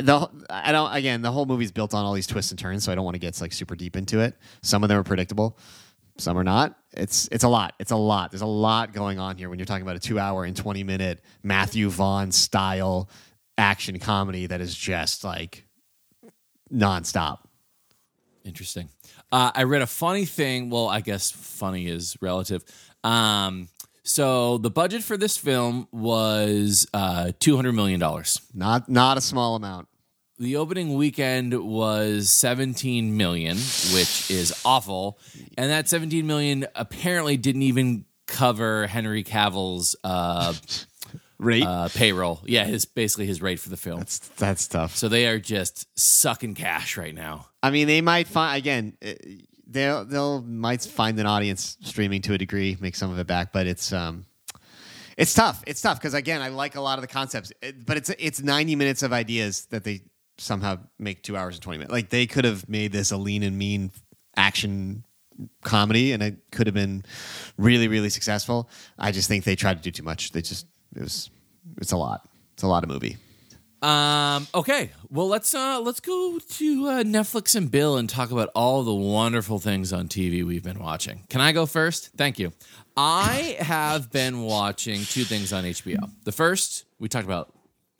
The 0.00 0.28
I 0.50 0.72
don't 0.72 0.94
again 0.94 1.22
the 1.22 1.32
whole 1.32 1.46
movie's 1.46 1.72
built 1.72 1.94
on 1.94 2.04
all 2.04 2.12
these 2.12 2.26
twists 2.26 2.50
and 2.52 2.58
turns, 2.58 2.84
so 2.84 2.92
I 2.92 2.94
don't 2.94 3.04
want 3.04 3.14
to 3.14 3.18
get 3.20 3.40
like 3.40 3.52
super 3.52 3.74
deep 3.74 3.96
into 3.96 4.20
it. 4.20 4.36
Some 4.62 4.82
of 4.82 4.88
them 4.88 4.98
are 4.98 5.02
predictable, 5.02 5.58
some 6.18 6.38
are 6.38 6.44
not. 6.44 6.78
It's 6.92 7.28
it's 7.32 7.44
a 7.44 7.48
lot. 7.48 7.74
It's 7.78 7.90
a 7.90 7.96
lot. 7.96 8.30
There's 8.30 8.42
a 8.42 8.46
lot 8.46 8.92
going 8.92 9.18
on 9.18 9.36
here 9.36 9.48
when 9.48 9.58
you're 9.58 9.66
talking 9.66 9.82
about 9.82 9.96
a 9.96 10.00
two 10.00 10.18
hour 10.18 10.44
and 10.44 10.56
twenty 10.56 10.84
minute 10.84 11.22
Matthew 11.42 11.88
Vaughn 11.88 12.32
style 12.32 13.08
action 13.58 13.98
comedy 13.98 14.46
that 14.46 14.60
is 14.60 14.74
just 14.74 15.24
like 15.24 15.66
nonstop. 16.72 17.38
Interesting. 18.44 18.88
Uh, 19.30 19.50
I 19.54 19.62
read 19.62 19.82
a 19.82 19.86
funny 19.86 20.26
thing. 20.26 20.68
Well, 20.68 20.88
I 20.88 21.00
guess 21.00 21.30
funny 21.30 21.86
is 21.86 22.16
relative. 22.20 22.64
Um, 23.04 23.68
so 24.04 24.58
the 24.58 24.70
budget 24.70 25.02
for 25.02 25.16
this 25.16 25.36
film 25.36 25.88
was 25.92 26.86
uh, 26.92 27.32
two 27.38 27.56
hundred 27.56 27.72
million 27.72 28.00
dollars. 28.00 28.40
Not 28.54 28.88
not 28.88 29.16
a 29.18 29.20
small 29.20 29.54
amount. 29.56 29.88
The 30.38 30.56
opening 30.56 30.94
weekend 30.94 31.54
was 31.54 32.28
17 32.30 33.16
million, 33.16 33.56
which 33.94 34.28
is 34.28 34.52
awful. 34.64 35.20
And 35.56 35.70
that 35.70 35.88
17 35.88 36.26
million 36.26 36.66
apparently 36.74 37.36
didn't 37.36 37.62
even 37.62 38.06
cover 38.26 38.88
Henry 38.88 39.22
Cavill's 39.22 39.94
uh, 40.02 40.52
Rate. 41.38 41.62
uh, 41.64 41.88
payroll. 41.94 42.40
Yeah, 42.44 42.64
his 42.64 42.86
basically 42.86 43.26
his 43.26 43.40
rate 43.40 43.60
for 43.60 43.68
the 43.68 43.76
film. 43.76 44.00
that's 44.00 44.18
that's 44.30 44.66
tough. 44.66 44.96
So 44.96 45.08
they 45.08 45.28
are 45.28 45.38
just 45.38 45.86
sucking 45.96 46.54
cash 46.54 46.96
right 46.96 47.14
now. 47.14 47.46
I 47.62 47.70
mean, 47.70 47.86
they 47.86 48.00
might 48.00 48.26
find 48.26 48.58
again. 48.58 48.96
They'll 49.72 50.04
they'll 50.04 50.42
might 50.42 50.82
find 50.82 51.18
an 51.18 51.26
audience 51.26 51.76
streaming 51.80 52.22
to 52.22 52.34
a 52.34 52.38
degree, 52.38 52.76
make 52.80 52.94
some 52.94 53.10
of 53.10 53.18
it 53.18 53.26
back, 53.26 53.52
but 53.52 53.66
it's 53.66 53.92
um, 53.92 54.26
it's 55.16 55.34
tough. 55.34 55.62
It's 55.66 55.80
tough 55.80 55.98
because 55.98 56.14
again, 56.14 56.42
I 56.42 56.48
like 56.48 56.74
a 56.74 56.80
lot 56.80 56.98
of 56.98 57.02
the 57.02 57.08
concepts, 57.08 57.52
eh, 57.62 57.72
but 57.86 57.96
it's 57.96 58.10
it's 58.18 58.42
ninety 58.42 58.76
minutes 58.76 59.02
of 59.02 59.12
ideas 59.12 59.66
that 59.66 59.84
they 59.84 60.02
somehow 60.38 60.78
make 60.98 61.22
two 61.22 61.36
hours 61.36 61.56
and 61.56 61.62
twenty 61.62 61.78
minutes. 61.78 61.92
Like 61.92 62.10
they 62.10 62.26
could 62.26 62.44
have 62.44 62.68
made 62.68 62.92
this 62.92 63.10
a 63.12 63.16
lean 63.16 63.42
and 63.42 63.56
mean 63.56 63.90
action 64.36 65.04
comedy, 65.62 66.12
and 66.12 66.22
it 66.22 66.36
could 66.50 66.66
have 66.66 66.74
been 66.74 67.04
really 67.56 67.88
really 67.88 68.10
successful. 68.10 68.68
I 68.98 69.12
just 69.12 69.28
think 69.28 69.44
they 69.44 69.56
tried 69.56 69.78
to 69.78 69.82
do 69.82 69.90
too 69.90 70.02
much. 70.02 70.32
They 70.32 70.42
just 70.42 70.66
it 70.94 71.02
was 71.02 71.30
it's 71.78 71.92
a 71.92 71.96
lot. 71.96 72.28
It's 72.54 72.62
a 72.62 72.68
lot 72.68 72.82
of 72.82 72.90
movie. 72.90 73.16
Um, 73.82 74.46
okay, 74.54 74.90
well 75.10 75.26
let's 75.28 75.54
uh, 75.54 75.80
let's 75.80 75.98
go 75.98 76.38
to 76.38 76.88
uh, 76.88 77.02
Netflix 77.02 77.56
and 77.56 77.68
Bill 77.68 77.96
and 77.96 78.08
talk 78.08 78.30
about 78.30 78.48
all 78.54 78.84
the 78.84 78.94
wonderful 78.94 79.58
things 79.58 79.92
on 79.92 80.06
TV 80.06 80.44
we've 80.44 80.62
been 80.62 80.78
watching. 80.78 81.24
Can 81.28 81.40
I 81.40 81.50
go 81.50 81.66
first? 81.66 82.10
Thank 82.16 82.38
you. 82.38 82.52
I 82.96 83.56
have 83.58 84.12
been 84.12 84.42
watching 84.42 85.00
two 85.00 85.24
things 85.24 85.52
on 85.52 85.64
HBO. 85.64 86.10
The 86.22 86.32
first 86.32 86.84
we 87.00 87.08
talked 87.08 87.24
about, 87.24 87.52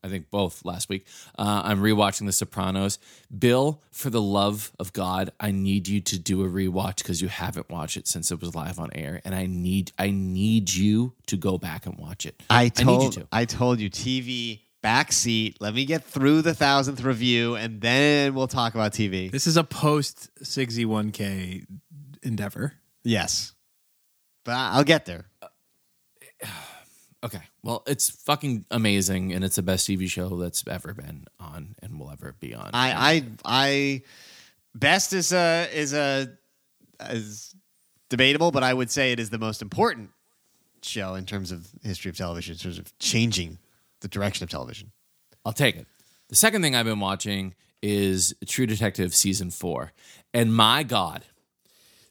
I 0.05 0.09
think 0.09 0.31
both 0.31 0.65
last 0.65 0.89
week. 0.89 1.07
Uh, 1.37 1.63
I'm 1.65 1.81
rewatching 1.81 2.27
The 2.27 2.33
Sopranos. 2.33 3.01
Bill, 3.37 3.81
for 3.91 4.11
the 4.11 4.23
love 4.23 4.71
of 4.79 4.93
God, 4.93 5.31
I 5.41 5.51
need 5.51 5.89
you 5.89 6.01
to 6.01 6.19
do 6.19 6.45
a 6.45 6.49
rewatch 6.49 6.99
because 6.99 7.21
you 7.21 7.29
haven't 7.29 7.71
watched 7.71 7.97
it 7.97 8.07
since 8.07 8.31
it 8.31 8.41
was 8.41 8.55
live 8.55 8.79
on 8.79 8.91
air, 8.95 9.21
and 9.25 9.35
I 9.35 9.47
need 9.47 9.91
I 9.99 10.11
need 10.11 10.73
you 10.73 11.15
to 11.27 11.37
go 11.37 11.59
back 11.59 11.87
and 11.87 11.99
watch 11.99 12.25
it. 12.25 12.41
I 12.49 12.69
told 12.69 13.17
you 13.17 13.23
to. 13.23 13.29
I 13.33 13.47
told 13.47 13.81
you 13.81 13.91
TV 13.91 14.61
backseat. 14.83 15.57
Let 15.61 15.75
me 15.75 15.85
get 15.85 16.05
through 16.05 16.43
the 16.43 16.55
thousandth 16.55 17.03
review, 17.03 17.55
and 17.57 17.81
then 17.81 18.35
we'll 18.35 18.49
talk 18.49 18.75
about 18.75 18.93
TV. 18.93 19.31
This 19.31 19.47
is 19.47 19.57
a 19.57 19.65
post 19.65 20.31
Sigsy 20.43 20.85
1K 20.87 21.65
endeavor. 22.23 22.75
Yes, 23.05 23.53
but 24.45 24.53
I- 24.53 24.73
I'll 24.75 24.85
get 24.85 25.07
there. 25.07 25.27
Okay. 27.25 27.39
Well, 27.63 27.85
it's 27.87 28.11
fucking 28.11 28.65
amazing, 28.73 29.33
and 29.33 29.45
it's 29.45 29.55
the 29.55 29.63
best 29.63 29.87
TV 29.89 30.11
show 30.11 30.29
that's 30.41 30.65
ever 30.67 30.93
been 30.93 31.27
on 31.39 31.77
and 31.81 32.01
will 32.01 32.11
ever 32.11 32.35
be 32.41 32.53
on. 32.53 32.71
I 32.75 32.93
I 33.15 33.25
I 33.45 34.03
best 34.75 35.13
is 35.13 35.33
a 35.33 35.69
is 35.73 35.93
a 35.95 36.27
is 37.11 37.55
debatable, 38.11 38.51
but 38.51 38.65
I 38.65 38.75
would 38.75 38.91
say 38.91 39.13
it 39.13 39.21
is 39.21 39.31
the 39.31 39.39
most 39.39 39.63
important 39.63 40.11
show 40.83 41.15
in 41.15 41.25
terms 41.25 41.53
of 41.53 41.69
history 41.85 42.09
of 42.09 42.17
television, 42.17 42.55
in 42.55 42.59
terms 42.59 42.79
of 42.81 42.93
changing 42.99 43.59
the 44.03 44.09
direction 44.09 44.45
of 44.45 44.51
television. 44.51 44.93
I'll 45.45 45.53
take 45.53 45.77
it. 45.77 45.87
The 46.29 46.37
second 46.37 46.63
thing 46.63 46.75
I've 46.75 46.87
been 46.87 47.01
watching 47.01 47.55
is 47.83 48.35
True 48.47 48.67
Detective 48.67 49.15
season 49.15 49.51
four, 49.51 49.93
and 50.33 50.55
my 50.55 50.83
God, 50.83 51.25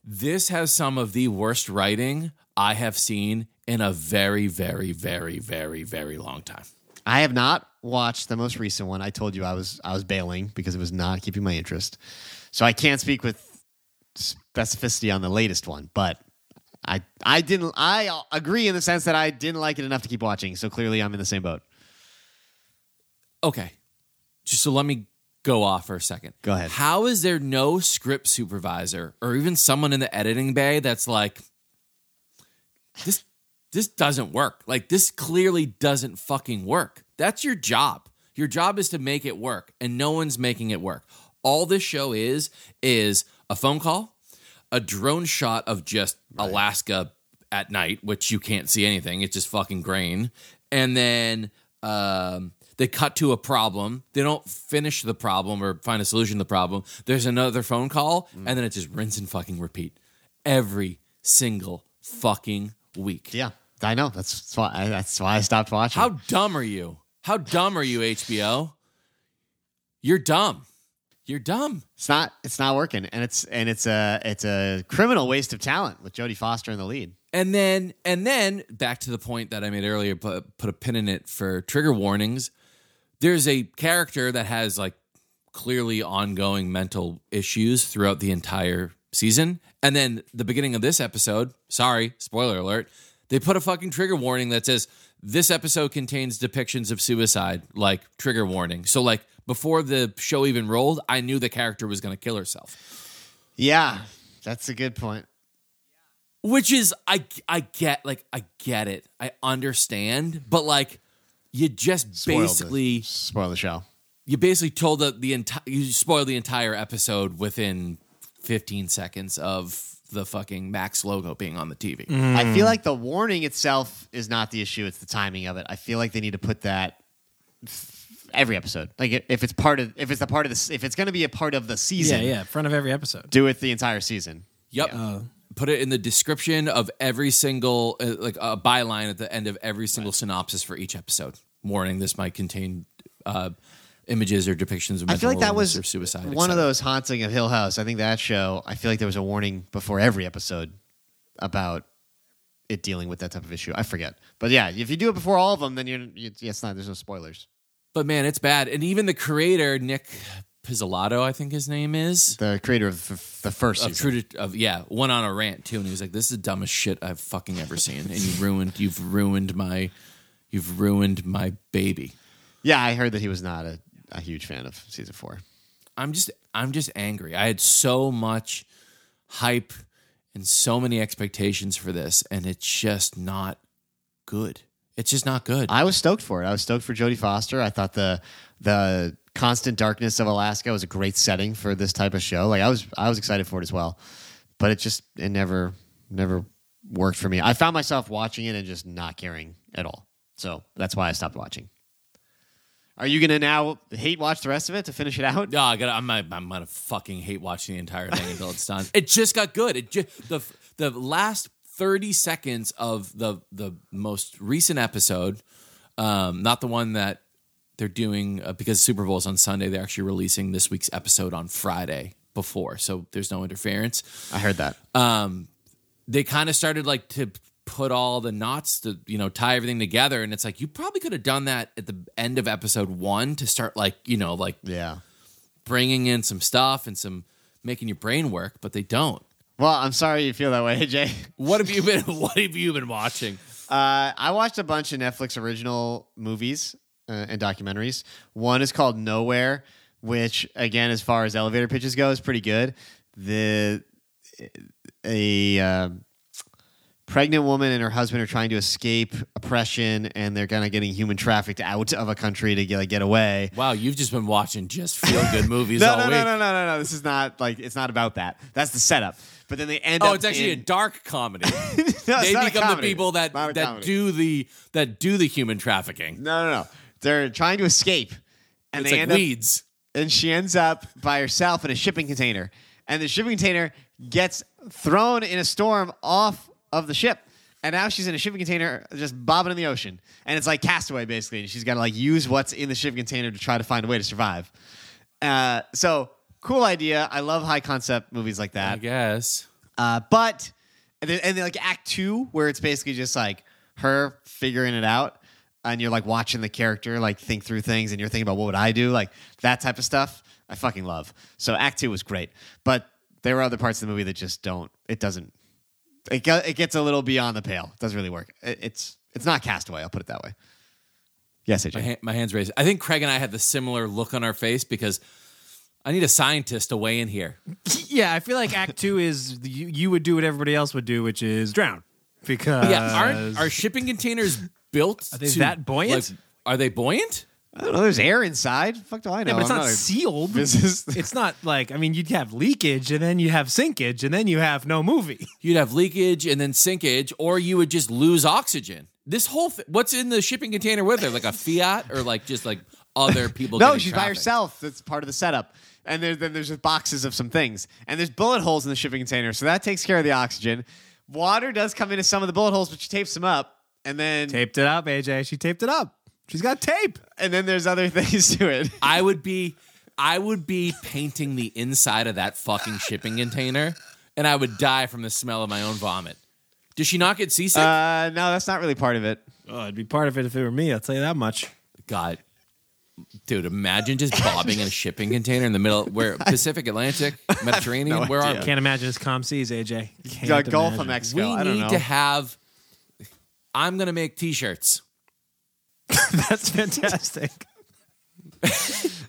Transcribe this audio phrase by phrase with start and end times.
[0.04, 5.40] this has some of the worst writing I have seen in a very, very, very,
[5.40, 6.64] very, very long time.
[7.06, 9.02] I have not watched the most recent one.
[9.02, 11.98] I told you I was I was bailing because it was not keeping my interest.
[12.52, 13.42] So I can't speak with
[14.16, 16.20] specificity on the latest one, but
[16.86, 20.10] I I didn't I agree in the sense that I didn't like it enough to
[20.10, 20.56] keep watching.
[20.56, 21.62] So clearly I'm in the same boat.
[23.44, 23.72] Okay.
[24.46, 25.06] Just so let me
[25.44, 26.34] go off for a second.
[26.42, 26.72] Go ahead.
[26.72, 31.40] How is there no script supervisor or even someone in the editing bay that's like
[33.06, 33.24] this
[33.72, 34.64] this doesn't work.
[34.68, 37.04] Like this clearly doesn't fucking work.
[37.18, 38.10] That's your job.
[38.36, 41.06] Your job is to make it work and no one's making it work.
[41.44, 42.50] All this show is
[42.82, 44.18] is a phone call,
[44.72, 47.14] a drone shot of just Alaska
[47.52, 49.22] at night, which you can't see anything.
[49.22, 50.32] It's just fucking grain.
[50.72, 51.52] And then
[51.84, 54.02] um, they cut to a problem.
[54.14, 56.84] They don't finish the problem or find a solution to the problem.
[57.06, 58.46] There's another phone call, mm.
[58.48, 60.00] and then it just rinse and fucking repeat
[60.44, 63.36] every single fucking week.
[63.36, 63.52] Yeah,
[63.84, 64.10] I know.
[64.10, 66.02] That's, that's why I, that's why I stopped watching.
[66.02, 66.98] How dumb are you?
[67.22, 68.74] How dumb are you, HBO?
[70.02, 70.66] You're dumb.
[71.28, 71.84] You're dumb.
[71.94, 72.34] It's not.
[72.44, 76.14] It's not working, and it's and it's a it's a criminal waste of talent with
[76.14, 77.14] Jodie Foster in the lead.
[77.32, 80.74] And then and then back to the point that I made earlier, put put a
[80.74, 82.50] pin in it for trigger warnings.
[83.22, 84.94] There's a character that has like
[85.54, 89.60] clearly ongoing mental issues throughout the entire season.
[89.82, 92.90] And then the beginning of this episode, sorry, spoiler alert,
[93.30, 94.88] they put a fucking trigger warning that says
[95.24, 98.86] this episode contains depictions of suicide, like trigger warning.
[98.86, 102.36] So like before the show even rolled, I knew the character was going to kill
[102.36, 102.76] herself.
[103.56, 104.00] Yeah,
[104.44, 105.26] that's a good point.
[106.44, 109.06] which is I I get like I get it.
[109.20, 111.00] I understand, but like
[111.52, 113.84] you just Spoiled basically the, spoil the show.
[114.26, 117.98] you basically told the, the entire you spoiled the entire episode within
[118.42, 122.10] 15 seconds of the fucking Max logo being on the TV.
[122.12, 125.66] I feel like the warning itself is not the issue; it's the timing of it.
[125.70, 126.98] I feel like they need to put that
[128.34, 128.90] every episode.
[129.00, 131.14] Like if it's part of if it's a part of this if it's going to
[131.14, 132.30] be a part of the season, yeah.
[132.30, 133.30] Yeah, front of every episode.
[133.30, 134.46] do it the entire season.
[134.72, 134.90] Yep.
[134.94, 135.20] Uh,
[135.56, 139.48] Put it in the description of every single uh, like a byline at the end
[139.48, 141.40] of every single synopsis for each episode.
[141.64, 142.86] Warning: This might contain
[143.26, 143.52] uh,
[144.08, 146.26] images or depictions of I feel like that was suicide.
[146.26, 147.78] one of those haunting of Hill House.
[147.78, 148.64] I think that show.
[148.66, 150.74] I feel like there was a warning before every episode
[151.40, 151.86] about
[152.70, 153.74] it dealing with that type of issue.
[153.76, 156.00] I forget, but yeah, if you do it before all of them, then you're.
[156.00, 156.76] You, yeah, it's not.
[156.76, 157.48] There's no spoilers.
[157.94, 158.70] But man, it's bad.
[158.70, 160.08] And even the creator, Nic
[160.64, 162.38] Pizzolatto, I think his name is.
[162.38, 163.16] The creator of the
[163.48, 164.12] the first Of season.
[164.12, 166.44] True of yeah, went on a rant too, and he was like, "This is the
[166.44, 169.90] dumbest shit I've fucking ever seen, and you ruined, you've ruined my,
[170.50, 172.14] you've ruined my baby."
[172.64, 173.80] Yeah, I heard that he was not a,
[174.12, 175.40] a huge fan of season four.
[175.98, 177.36] I'm just, I'm just angry.
[177.36, 178.66] I had so much
[179.28, 179.74] hype
[180.36, 183.58] and so many expectations for this, and it's just not
[184.28, 184.62] good.
[184.96, 185.72] It's just not good.
[185.72, 186.46] I was stoked for it.
[186.46, 187.60] I was stoked for Jodie Foster.
[187.62, 188.22] I thought the
[188.60, 192.48] the constant darkness of Alaska was a great setting for this type of show.
[192.48, 193.98] Like I was I was excited for it as well.
[194.58, 195.74] But it just it never
[196.10, 196.46] never
[196.90, 197.42] worked for me.
[197.42, 200.08] I found myself watching it and just not caring at all.
[200.38, 201.70] So that's why I stopped watching.
[202.98, 205.50] Are you gonna now hate watch the rest of it to finish it out?
[205.50, 205.94] No, I gotta.
[205.94, 206.10] I'm.
[206.10, 208.86] I'm gonna fucking hate watching the entire thing until it's done.
[208.94, 209.76] It just got good.
[209.76, 210.42] It just the
[210.78, 215.42] the last thirty seconds of the the most recent episode,
[215.98, 217.22] um, not the one that
[217.82, 219.68] they're doing uh, because Super Bowl is on Sunday.
[219.68, 224.04] They're actually releasing this week's episode on Friday before, so there's no interference.
[224.32, 224.78] I heard that.
[224.94, 225.48] Um,
[226.08, 227.32] they kind of started like to
[227.66, 231.00] put all the knots to you know tie everything together, and it's like you probably
[231.00, 234.36] could have done that at the end of episode one to start like you know
[234.36, 234.98] like yeah.
[235.66, 237.26] bringing in some stuff and some
[237.64, 239.26] making your brain work, but they don't.
[239.58, 241.10] Well, I'm sorry you feel that way, Jay.
[241.36, 242.02] What have you been?
[242.06, 243.40] What have you been watching?
[243.68, 246.76] Uh, I watched a bunch of Netflix original movies
[247.12, 248.04] uh, and documentaries.
[248.34, 249.64] One is called Nowhere,
[250.02, 252.74] which, again, as far as elevator pitches go, is pretty good.
[253.18, 253.84] The
[255.04, 255.90] a uh,
[257.06, 260.94] pregnant woman and her husband are trying to escape oppression, and they're kind of getting
[260.94, 263.52] human trafficked out of a country to get, like, get away.
[263.56, 266.12] Wow, you've just been watching just feel good movies No, all no, week.
[266.12, 266.80] no, no, no, no, no.
[266.80, 268.40] This is not like it's not about that.
[268.54, 269.16] That's the setup.
[269.48, 270.16] But then they end Oh, up.
[270.16, 271.50] it's actually in, a dark comedy.
[272.08, 273.86] No, they become the people that that comedy.
[273.86, 276.24] do the that do the human trafficking.
[276.24, 276.68] No, no, no.
[277.02, 278.14] They're trying to escape,
[278.74, 279.64] and It's they like end up weeds.
[279.96, 282.52] and she ends up by herself in a shipping container.
[282.88, 283.74] And the shipping container
[284.10, 287.20] gets thrown in a storm off of the ship.
[287.64, 290.00] And now she's in a shipping container just bobbing in the ocean.
[290.26, 291.42] And it's like castaway basically.
[291.42, 293.86] And she's got to like use what's in the shipping container to try to find
[293.86, 294.52] a way to survive.
[295.22, 296.10] Uh, so
[296.42, 297.08] cool idea.
[297.12, 298.74] I love high concept movies like that.
[298.74, 299.48] I guess.
[299.78, 300.52] Uh, but
[301.02, 303.44] and then, and then like Act Two, where it's basically just like
[303.78, 305.21] her figuring it out.
[305.64, 308.46] And you're like watching the character like think through things and you're thinking about what
[308.46, 310.24] would I do, like that type of stuff.
[310.50, 311.14] I fucking love.
[311.38, 312.32] So Act Two was great,
[312.64, 312.88] but
[313.22, 314.72] there were other parts of the movie that just don't.
[314.90, 315.32] It doesn't.
[316.12, 317.72] It go- it gets a little beyond the pale.
[317.74, 318.34] It doesn't really work.
[318.42, 319.82] It, it's it's not Castaway.
[319.82, 320.34] I'll put it that way.
[321.46, 321.76] Yes, AJ.
[321.76, 322.52] My, hand, my hands raised.
[322.58, 325.00] I think Craig and I had the similar look on our face because
[325.84, 327.38] I need a scientist to weigh in here.
[327.94, 330.86] Yeah, I feel like Act Two is you, you would do what everybody else would
[330.86, 331.84] do, which is drown.
[332.26, 334.40] Because yeah, aren't are shipping containers
[334.72, 335.10] built?
[335.14, 336.10] Are they to, that buoyant?
[336.10, 337.26] like, are they buoyant?
[337.54, 337.82] I don't know.
[337.82, 338.78] There's air inside.
[338.78, 339.32] Fuck do I know?
[339.32, 340.34] Yeah, but it's I'm not, a sealed.
[340.34, 344.14] business- it's not like I mean, you'd have leakage, and then you have sinkage, and
[344.14, 345.28] then you have no movie.
[345.42, 348.88] You'd have leakage and then sinkage, or you would just lose oxygen.
[349.06, 351.10] This whole th- what's in the shipping container with her?
[351.10, 352.60] Like a Fiat or like just like
[352.96, 353.60] other people?
[353.60, 354.18] No, getting she's by trafficked?
[354.20, 354.60] herself.
[354.62, 355.56] That's part of the setup.
[355.84, 357.68] And there, then there's just boxes of some things.
[357.88, 360.64] And there's bullet holes in the shipping container, so that takes care of the oxygen.
[361.10, 363.58] Water does come into some of the bullet holes, but she tapes them up.
[363.86, 365.28] And then Taped it up, AJ.
[365.28, 365.96] She taped it up.
[366.28, 367.00] She's got tape.
[367.18, 368.70] and then there's other things to it.
[368.82, 369.56] I would be,
[369.98, 373.74] I would be painting the inside of that fucking shipping container,
[374.16, 376.18] and I would die from the smell of my own vomit.
[376.76, 377.62] Does she not get seasick?
[377.62, 379.20] Uh, no, that's not really part of it.
[379.50, 380.72] Oh, it'd be part of it if it were me.
[380.72, 381.48] I'll tell you that much.
[381.88, 382.18] God,
[383.26, 388.00] dude, imagine just bobbing in a shipping container in the middle where Pacific, Atlantic, Mediterranean.
[388.00, 388.40] no where are we?
[388.42, 389.90] Can't imagine it's calm seas, AJ.
[390.10, 390.88] Can't Uh, Gulf of.
[390.88, 391.26] Mexico.
[391.28, 391.70] We I don't need know.
[391.70, 392.38] to have.
[393.54, 394.82] I'm gonna make T-shirts.
[395.90, 397.32] That's fantastic.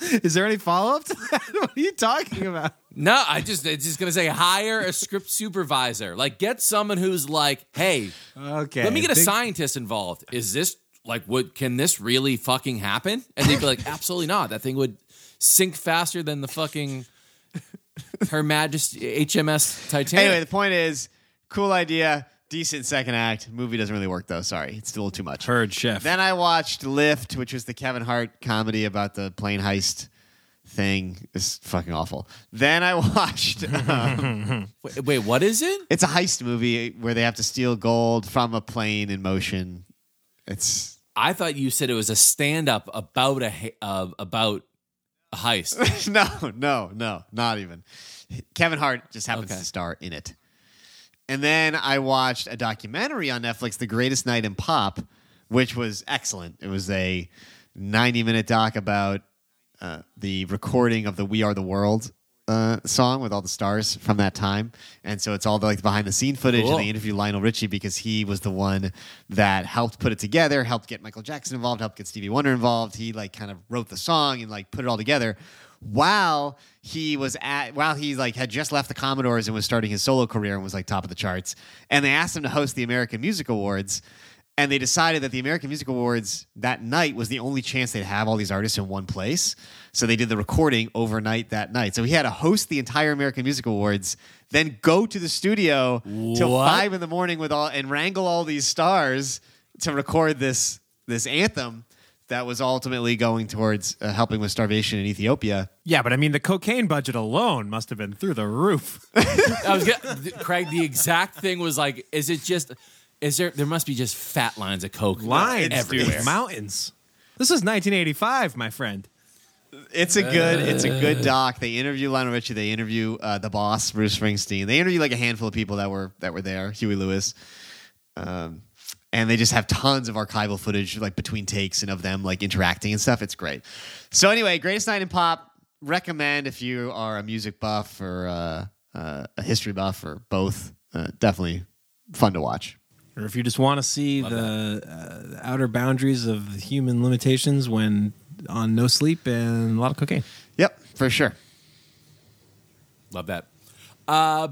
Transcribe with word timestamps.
Is 0.00 0.32
there 0.32 0.46
any 0.46 0.56
follow 0.56 0.96
up 0.96 1.04
to 1.04 1.14
that? 1.30 1.42
What 1.60 1.76
are 1.76 1.80
you 1.80 1.92
talking 1.92 2.46
about? 2.46 2.72
No, 2.96 3.22
I 3.28 3.42
just 3.42 3.66
it's 3.66 3.84
just 3.84 3.98
gonna 3.98 4.12
say 4.12 4.26
hire 4.28 4.80
a 4.80 4.92
script 4.94 5.30
supervisor. 5.30 6.16
Like 6.16 6.38
get 6.38 6.62
someone 6.62 6.96
who's 6.96 7.28
like, 7.28 7.66
hey, 7.74 8.10
Okay. 8.36 8.82
let 8.82 8.92
me 8.94 9.02
get 9.02 9.10
a 9.10 9.14
think- 9.14 9.24
scientist 9.26 9.76
involved. 9.76 10.24
Is 10.32 10.52
this 10.54 10.76
like 11.04 11.24
what 11.24 11.54
can 11.54 11.76
this 11.76 12.00
really 12.00 12.36
fucking 12.38 12.78
happen? 12.78 13.22
And 13.36 13.46
they'd 13.46 13.60
be 13.60 13.66
like, 13.66 13.86
absolutely 13.86 14.26
not. 14.26 14.50
That 14.50 14.62
thing 14.62 14.76
would 14.76 14.96
sink 15.38 15.76
faster 15.76 16.22
than 16.22 16.40
the 16.40 16.48
fucking 16.48 17.04
Her 18.30 18.42
Majesty 18.42 19.00
HMS 19.26 19.90
Titanic. 19.90 20.24
Anyway, 20.24 20.40
the 20.40 20.46
point 20.46 20.72
is, 20.72 21.08
cool 21.50 21.72
idea, 21.72 22.26
decent 22.48 22.86
second 22.86 23.14
act. 23.14 23.50
Movie 23.50 23.76
doesn't 23.76 23.94
really 23.94 24.06
work 24.06 24.26
though. 24.26 24.40
Sorry, 24.42 24.76
it's 24.76 24.88
still 24.88 25.02
a 25.02 25.04
little 25.04 25.16
too 25.16 25.22
much. 25.22 25.44
Heard, 25.46 25.72
chef. 25.74 26.02
Then 26.02 26.18
I 26.20 26.32
watched 26.32 26.84
Lift, 26.86 27.36
which 27.36 27.52
was 27.52 27.66
the 27.66 27.74
Kevin 27.74 28.02
Hart 28.02 28.40
comedy 28.40 28.84
about 28.86 29.14
the 29.14 29.30
plane 29.32 29.60
heist 29.60 30.08
thing. 30.66 31.28
It's 31.34 31.58
fucking 31.58 31.92
awful. 31.92 32.28
Then 32.52 32.82
I 32.82 32.94
watched. 33.16 33.64
um, 33.88 34.68
wait, 34.82 35.04
wait, 35.04 35.18
what 35.20 35.42
is 35.42 35.60
it? 35.62 35.80
it's 35.90 36.02
a 36.02 36.06
heist 36.08 36.42
movie 36.42 36.90
where 37.00 37.12
they 37.14 37.22
have 37.22 37.34
to 37.36 37.42
steal 37.42 37.76
gold 37.76 38.28
from 38.28 38.54
a 38.54 38.60
plane 38.60 39.10
in 39.10 39.20
motion. 39.22 39.84
It's 40.46 40.98
I 41.16 41.32
thought 41.32 41.56
you 41.56 41.70
said 41.70 41.90
it 41.90 41.94
was 41.94 42.08
a 42.10 42.16
stand-up 42.16 42.88
about 42.94 43.42
a 43.42 43.52
uh, 43.82 44.08
about 44.18 44.62
a 45.32 45.36
heist. 45.36 46.08
no, 46.12 46.50
no, 46.56 46.90
no, 46.94 47.24
not 47.32 47.58
even. 47.58 47.84
Kevin 48.54 48.78
Hart 48.78 49.10
just 49.10 49.26
happens 49.26 49.50
Okay. 49.50 49.58
to 49.58 49.64
star 49.64 49.96
in 50.00 50.12
it. 50.12 50.34
And 51.30 51.44
then 51.44 51.76
I 51.76 52.00
watched 52.00 52.48
a 52.50 52.56
documentary 52.56 53.30
on 53.30 53.42
Netflix, 53.42 53.78
The 53.78 53.86
Greatest 53.86 54.26
Night 54.26 54.44
in 54.44 54.56
Pop, 54.56 54.98
which 55.46 55.76
was 55.76 56.02
excellent. 56.08 56.56
It 56.60 56.66
was 56.66 56.90
a 56.90 57.28
90 57.76 58.24
minute 58.24 58.48
doc 58.48 58.74
about 58.74 59.20
uh, 59.80 60.02
the 60.16 60.46
recording 60.46 61.06
of 61.06 61.14
the 61.14 61.24
We 61.24 61.44
Are 61.44 61.54
the 61.54 61.62
World 61.62 62.10
uh, 62.48 62.78
song 62.84 63.20
with 63.20 63.32
all 63.32 63.42
the 63.42 63.48
stars 63.48 63.94
from 63.94 64.16
that 64.16 64.34
time. 64.34 64.72
And 65.04 65.22
so 65.22 65.32
it's 65.32 65.46
all 65.46 65.60
the 65.60 65.66
like 65.66 65.82
behind 65.82 66.04
the 66.04 66.10
scene 66.10 66.34
footage 66.34 66.64
Cool. 66.64 66.72
and 66.72 66.80
they 66.80 66.88
interview 66.88 67.14
Lionel 67.14 67.40
Richie 67.40 67.68
because 67.68 67.98
he 67.98 68.24
was 68.24 68.40
the 68.40 68.50
one 68.50 68.92
that 69.28 69.66
helped 69.66 70.00
put 70.00 70.10
it 70.10 70.18
together, 70.18 70.64
helped 70.64 70.88
get 70.88 71.00
Michael 71.00 71.22
Jackson 71.22 71.54
involved, 71.54 71.80
helped 71.80 71.96
get 71.96 72.08
Stevie 72.08 72.28
Wonder 72.28 72.50
involved. 72.50 72.96
He 72.96 73.12
like 73.12 73.32
kind 73.32 73.52
of 73.52 73.58
wrote 73.68 73.88
the 73.88 73.96
song 73.96 74.42
and 74.42 74.50
like 74.50 74.72
put 74.72 74.84
it 74.84 74.88
all 74.88 74.96
together 74.96 75.36
while 75.78 76.58
he 76.82 77.16
was 77.16 77.36
at 77.40 77.74
while 77.74 77.94
he 77.94 78.14
like 78.14 78.36
had 78.36 78.48
just 78.48 78.72
left 78.72 78.88
the 78.88 78.94
Commodores 78.94 79.48
and 79.48 79.54
was 79.54 79.64
starting 79.64 79.90
his 79.90 80.02
solo 80.02 80.26
career 80.26 80.54
and 80.54 80.62
was 80.62 80.74
like 80.74 80.86
top 80.86 81.04
of 81.04 81.10
the 81.10 81.14
charts. 81.14 81.54
And 81.90 82.04
they 82.04 82.10
asked 82.10 82.36
him 82.36 82.42
to 82.44 82.48
host 82.48 82.74
the 82.74 82.82
American 82.82 83.20
Music 83.20 83.48
Awards. 83.48 84.02
And 84.58 84.70
they 84.70 84.78
decided 84.78 85.22
that 85.22 85.30
the 85.30 85.38
American 85.38 85.70
Music 85.70 85.88
Awards 85.88 86.46
that 86.56 86.82
night 86.82 87.14
was 87.14 87.28
the 87.30 87.38
only 87.38 87.62
chance 87.62 87.92
they'd 87.92 88.02
have 88.02 88.28
all 88.28 88.36
these 88.36 88.50
artists 88.50 88.76
in 88.76 88.88
one 88.88 89.06
place. 89.06 89.56
So 89.92 90.06
they 90.06 90.16
did 90.16 90.28
the 90.28 90.36
recording 90.36 90.90
overnight 90.94 91.50
that 91.50 91.72
night. 91.72 91.94
So 91.94 92.02
he 92.02 92.12
had 92.12 92.22
to 92.22 92.30
host 92.30 92.68
the 92.68 92.78
entire 92.78 93.12
American 93.12 93.44
Music 93.44 93.64
Awards, 93.64 94.18
then 94.50 94.78
go 94.82 95.06
to 95.06 95.18
the 95.18 95.30
studio 95.30 96.02
till 96.36 96.50
five 96.58 96.92
in 96.92 97.00
the 97.00 97.06
morning 97.06 97.38
with 97.38 97.52
all 97.52 97.68
and 97.68 97.88
wrangle 97.88 98.26
all 98.26 98.44
these 98.44 98.66
stars 98.66 99.40
to 99.80 99.94
record 99.94 100.38
this 100.38 100.80
this 101.06 101.26
anthem 101.26 101.84
that 102.30 102.46
was 102.46 102.60
ultimately 102.60 103.14
going 103.16 103.46
towards 103.46 103.96
uh, 104.00 104.12
helping 104.12 104.40
with 104.40 104.50
starvation 104.50 104.98
in 104.98 105.06
Ethiopia. 105.06 105.68
Yeah, 105.84 106.02
but 106.02 106.12
I 106.12 106.16
mean, 106.16 106.32
the 106.32 106.40
cocaine 106.40 106.86
budget 106.86 107.14
alone 107.14 107.68
must 107.68 107.90
have 107.90 107.98
been 107.98 108.14
through 108.14 108.34
the 108.34 108.46
roof. 108.46 109.04
I 109.14 109.74
was 109.74 109.84
gonna, 109.86 110.20
th- 110.20 110.34
Craig. 110.38 110.70
The 110.70 110.84
exact 110.84 111.36
thing 111.36 111.58
was 111.58 111.76
like, 111.76 112.06
is 112.10 112.30
it 112.30 112.42
just? 112.42 112.72
Is 113.20 113.36
there? 113.36 113.50
There 113.50 113.66
must 113.66 113.86
be 113.86 113.94
just 113.94 114.16
fat 114.16 114.56
lines 114.56 114.82
of 114.82 114.92
coke 114.92 115.22
Lines, 115.22 115.68
everywhere. 115.72 116.16
dude, 116.18 116.24
mountains. 116.24 116.92
This 117.36 117.48
is 117.48 117.62
1985, 117.64 118.56
my 118.56 118.70
friend. 118.70 119.08
It's 119.92 120.16
a 120.16 120.22
good, 120.22 120.60
it's 120.60 120.84
a 120.84 120.88
good 120.88 121.22
doc. 121.22 121.58
They 121.58 121.76
interview 121.76 122.10
Lionel 122.10 122.32
Richie. 122.32 122.54
They 122.54 122.70
interview 122.70 123.16
uh, 123.20 123.38
the 123.38 123.50
boss, 123.50 123.92
Bruce 123.92 124.18
Springsteen. 124.18 124.66
They 124.66 124.78
interview 124.80 125.00
like 125.00 125.12
a 125.12 125.16
handful 125.16 125.48
of 125.48 125.54
people 125.54 125.76
that 125.76 125.90
were 125.90 126.12
that 126.20 126.32
were 126.32 126.42
there, 126.42 126.70
Huey 126.72 126.96
Lewis, 126.96 127.34
um, 128.16 128.62
and 129.12 129.28
they 129.28 129.36
just 129.36 129.52
have 129.52 129.66
tons 129.66 130.08
of 130.08 130.14
archival 130.14 130.58
footage 130.58 130.98
like 130.98 131.16
between 131.16 131.46
takes 131.46 131.82
and 131.82 131.90
of 131.90 132.02
them 132.02 132.22
like 132.22 132.42
interacting 132.42 132.92
and 132.92 133.00
stuff. 133.00 133.22
It's 133.22 133.34
great. 133.34 133.62
So 134.10 134.30
anyway, 134.30 134.58
greatest 134.58 134.86
night 134.86 135.02
in 135.02 135.08
pop. 135.08 135.50
Recommend 135.82 136.46
if 136.46 136.60
you 136.60 136.92
are 136.92 137.18
a 137.18 137.22
music 137.22 137.58
buff 137.58 138.00
or 138.00 138.28
uh, 138.28 138.66
uh, 138.94 139.26
a 139.36 139.42
history 139.42 139.72
buff 139.72 140.04
or 140.04 140.22
both. 140.28 140.72
Uh, 140.92 141.08
definitely 141.18 141.64
fun 142.12 142.32
to 142.34 142.40
watch. 142.40 142.76
Or 143.16 143.24
if 143.24 143.34
you 143.34 143.42
just 143.42 143.58
want 143.58 143.78
to 143.78 143.82
see 143.82 144.20
the 144.22 144.82
uh, 144.86 145.40
outer 145.42 145.68
boundaries 145.68 146.26
of 146.26 146.54
human 146.54 147.02
limitations 147.02 147.68
when 147.68 148.12
on 148.48 148.74
no 148.74 148.86
sleep 148.86 149.26
and 149.26 149.78
a 149.78 149.80
lot 149.80 149.90
of 149.90 149.96
cocaine. 149.96 150.24
Yep, 150.56 150.80
for 150.94 151.10
sure. 151.10 151.34
Love 153.12 153.26
that. 153.26 153.46
Uh, 154.06 154.48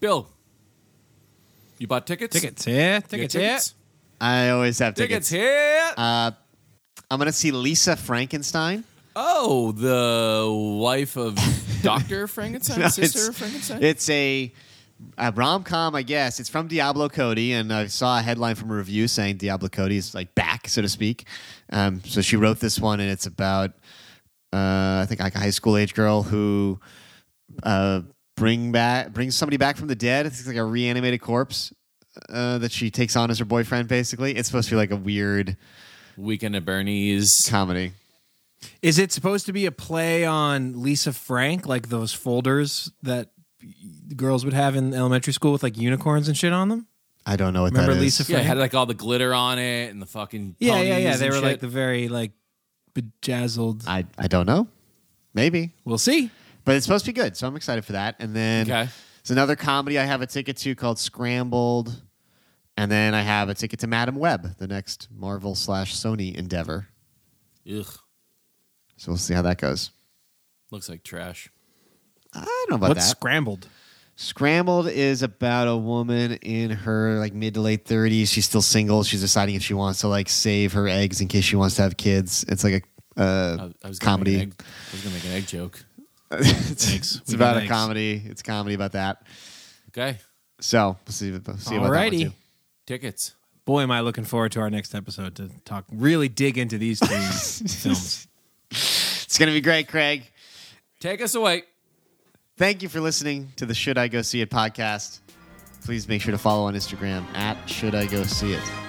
Bill, 0.00 0.28
you 1.78 1.86
bought 1.86 2.06
tickets. 2.06 2.34
Tickets, 2.34 2.66
yeah, 2.66 2.96
You 2.96 3.00
got 3.00 3.08
tickets, 3.10 3.34
tickets. 3.34 3.74
I 4.20 4.50
always 4.50 4.78
have 4.78 4.94
Tickets 4.94 5.28
tickets. 5.28 5.30
here. 5.30 5.92
Uh, 5.96 6.30
I'm 7.10 7.18
gonna 7.18 7.32
see 7.32 7.50
Lisa 7.50 7.96
Frankenstein. 7.96 8.84
oh, 9.14 9.72
the 9.72 10.50
wife 10.80 11.16
of 11.16 11.38
Doctor 11.82 12.26
Frankenstein, 12.26 12.80
No, 12.80 12.88
sister 12.88 13.18
it's- 13.20 13.38
Frankenstein. 13.38 13.82
It's 13.82 14.08
a, 14.10 14.52
a 15.18 15.32
rom 15.32 15.62
com, 15.62 15.94
I 15.94 16.02
guess. 16.02 16.40
It's 16.40 16.48
from 16.48 16.66
Diablo 16.68 17.08
Cody, 17.08 17.52
and 17.52 17.72
I 17.72 17.86
saw 17.86 18.18
a 18.18 18.22
headline 18.22 18.54
from 18.56 18.70
a 18.70 18.74
review 18.74 19.06
saying 19.08 19.36
Diablo 19.36 19.68
Cody 19.68 19.96
is 19.98 20.14
like 20.14 20.34
back, 20.34 20.68
so 20.68 20.82
to 20.82 20.88
speak. 20.88 21.26
Um, 21.70 22.02
so 22.04 22.20
she 22.22 22.36
wrote 22.36 22.58
this 22.60 22.80
one, 22.80 23.00
and 23.00 23.10
it's 23.10 23.26
about, 23.26 23.70
uh, 24.52 25.02
I 25.02 25.06
think, 25.08 25.20
like 25.20 25.34
a 25.34 25.38
high 25.38 25.50
school 25.50 25.76
age 25.76 25.94
girl 25.94 26.22
who 26.22 26.80
uh, 27.62 28.00
bring 28.36 28.72
back 28.72 29.12
brings 29.12 29.36
somebody 29.36 29.56
back 29.58 29.76
from 29.76 29.88
the 29.88 29.94
dead. 29.94 30.26
It's 30.26 30.46
like 30.46 30.56
a 30.56 30.64
reanimated 30.64 31.20
corpse. 31.20 31.72
Uh, 32.30 32.58
that 32.58 32.72
she 32.72 32.90
takes 32.90 33.14
on 33.16 33.30
as 33.30 33.38
her 33.38 33.44
boyfriend, 33.44 33.88
basically. 33.88 34.34
It's 34.36 34.48
supposed 34.48 34.68
to 34.68 34.74
be 34.74 34.76
like 34.76 34.90
a 34.90 34.96
weird 34.96 35.56
Weekend 36.16 36.56
at 36.56 36.64
Bernie's. 36.64 37.46
comedy. 37.50 37.92
Is 38.82 38.98
it 38.98 39.12
supposed 39.12 39.46
to 39.46 39.52
be 39.52 39.66
a 39.66 39.70
play 39.72 40.24
on 40.24 40.82
Lisa 40.82 41.12
Frank, 41.12 41.66
like 41.66 41.88
those 41.90 42.12
folders 42.14 42.90
that 43.02 43.30
girls 44.16 44.44
would 44.44 44.54
have 44.54 44.76
in 44.76 44.94
elementary 44.94 45.32
school 45.34 45.52
with 45.52 45.62
like 45.62 45.76
unicorns 45.76 46.26
and 46.28 46.36
shit 46.36 46.52
on 46.54 46.68
them? 46.70 46.86
I 47.26 47.36
don't 47.36 47.52
know 47.52 47.62
what 47.62 47.72
Remember 47.72 47.92
that 47.94 47.98
is. 48.02 48.18
Lisa 48.18 48.32
Yeah, 48.32 48.38
it 48.38 48.40
Frank? 48.40 48.48
had 48.48 48.58
like 48.58 48.74
all 48.74 48.86
the 48.86 48.94
glitter 48.94 49.34
on 49.34 49.58
it 49.58 49.90
and 49.90 50.00
the 50.00 50.06
fucking 50.06 50.56
Yeah, 50.58 50.74
yeah, 50.74 50.78
ponies 50.94 51.04
yeah. 51.04 51.12
and 51.12 51.20
They 51.20 51.28
were 51.28 51.34
shit. 51.34 51.44
like 51.44 51.60
the 51.60 51.68
very 51.68 52.08
like 52.08 52.32
bejazzled. 52.94 53.84
I 53.86 54.06
I 54.18 54.26
don't 54.26 54.46
know. 54.46 54.68
Maybe, 55.34 55.72
We'll 55.84 55.98
see. 55.98 56.30
but 56.64 56.76
it's 56.76 56.86
supposed 56.86 57.04
to 57.04 57.12
be 57.12 57.20
good, 57.20 57.36
so 57.36 57.46
I'm 57.46 57.56
excited 57.56 57.84
for 57.84 57.92
that. 57.92 58.16
And 58.20 58.34
then 58.34 58.62
Okay. 58.70 58.88
there's 59.22 59.30
another 59.30 59.54
comedy 59.54 59.98
I 59.98 60.04
have 60.04 60.22
a 60.22 60.26
ticket 60.26 60.56
to 60.58 60.74
called 60.74 60.98
Scrambled, 60.98 62.00
and 62.76 62.90
then 62.90 63.14
I 63.14 63.22
have 63.22 63.48
a 63.48 63.54
ticket 63.54 63.80
to 63.80 63.86
Madame 63.86 64.16
Web, 64.16 64.56
the 64.58 64.66
next 64.66 65.08
Marvel 65.14 65.54
slash 65.54 65.94
Sony 65.94 66.34
endeavor. 66.34 66.88
Ugh, 67.68 67.86
So 68.96 69.10
we'll 69.12 69.16
see 69.18 69.34
how 69.34 69.42
that 69.42 69.58
goes. 69.58 69.90
looks 70.70 70.88
like 70.88 71.02
trash. 71.02 71.50
I 72.34 72.44
don't 72.44 72.70
know 72.70 72.76
about 72.76 72.90
What's 72.90 73.08
that. 73.08 73.16
scrambled? 73.16 73.68
Scrambled 74.18 74.88
is 74.88 75.22
about 75.22 75.68
a 75.68 75.76
woman 75.76 76.32
in 76.36 76.70
her 76.70 77.18
like 77.18 77.34
mid 77.34 77.54
to 77.54 77.60
late 77.60 77.84
thirties. 77.84 78.30
She's 78.30 78.46
still 78.46 78.62
single. 78.62 79.04
She's 79.04 79.20
deciding 79.20 79.56
if 79.56 79.62
she 79.62 79.74
wants 79.74 80.00
to 80.00 80.08
like 80.08 80.28
save 80.28 80.72
her 80.72 80.88
eggs 80.88 81.20
in 81.20 81.28
case 81.28 81.44
she 81.44 81.56
wants 81.56 81.76
to 81.76 81.82
have 81.82 81.96
kids. 81.98 82.44
It's 82.48 82.64
like 82.64 82.86
a 83.16 83.20
uh, 83.20 83.68
I, 83.82 83.86
I 83.86 83.88
was 83.88 83.98
comedy. 83.98 84.40
Egg, 84.40 84.54
I 84.58 84.92
was 84.92 85.02
gonna 85.02 85.14
make 85.14 85.24
an 85.24 85.32
egg 85.32 85.46
joke. 85.46 85.84
it's 86.30 86.92
Eggs. 86.94 87.16
it's 87.22 87.32
about 87.34 87.56
a 87.56 87.60
eggs. 87.60 87.70
comedy. 87.70 88.22
It's 88.24 88.42
comedy 88.42 88.74
about 88.74 88.92
that. 88.92 89.22
Okay, 89.90 90.18
So 90.60 90.96
we'll 91.06 91.12
see, 91.12 91.30
we'll 91.32 91.40
see 91.58 91.76
about 91.76 91.82
that 91.84 91.90
one 91.90 91.90
Alrighty. 91.90 92.22
too. 92.24 92.32
Tickets. 92.86 93.34
Boy, 93.64 93.82
am 93.82 93.90
I 93.90 94.00
looking 94.00 94.24
forward 94.24 94.52
to 94.52 94.60
our 94.60 94.70
next 94.70 94.94
episode 94.94 95.34
to 95.36 95.50
talk, 95.64 95.84
really 95.92 96.28
dig 96.28 96.56
into 96.56 96.78
these 96.78 97.00
two 97.00 97.06
films. 97.66 98.28
It's 98.70 99.38
gonna 99.38 99.52
be 99.52 99.60
great, 99.60 99.88
Craig. 99.88 100.22
Take 101.00 101.20
us 101.20 101.34
away. 101.34 101.64
Thank 102.56 102.82
you 102.82 102.88
for 102.88 103.00
listening 103.00 103.52
to 103.56 103.66
the 103.66 103.74
Should 103.74 103.98
I 103.98 104.08
Go 104.08 104.22
See 104.22 104.40
It 104.40 104.50
podcast. 104.50 105.20
Please 105.84 106.08
make 106.08 106.22
sure 106.22 106.32
to 106.32 106.38
follow 106.38 106.64
on 106.64 106.74
Instagram 106.74 107.24
at 107.34 107.68
Should 107.68 107.94
I 107.94 108.06
Go 108.06 108.22
See 108.22 108.52
It. 108.52 108.85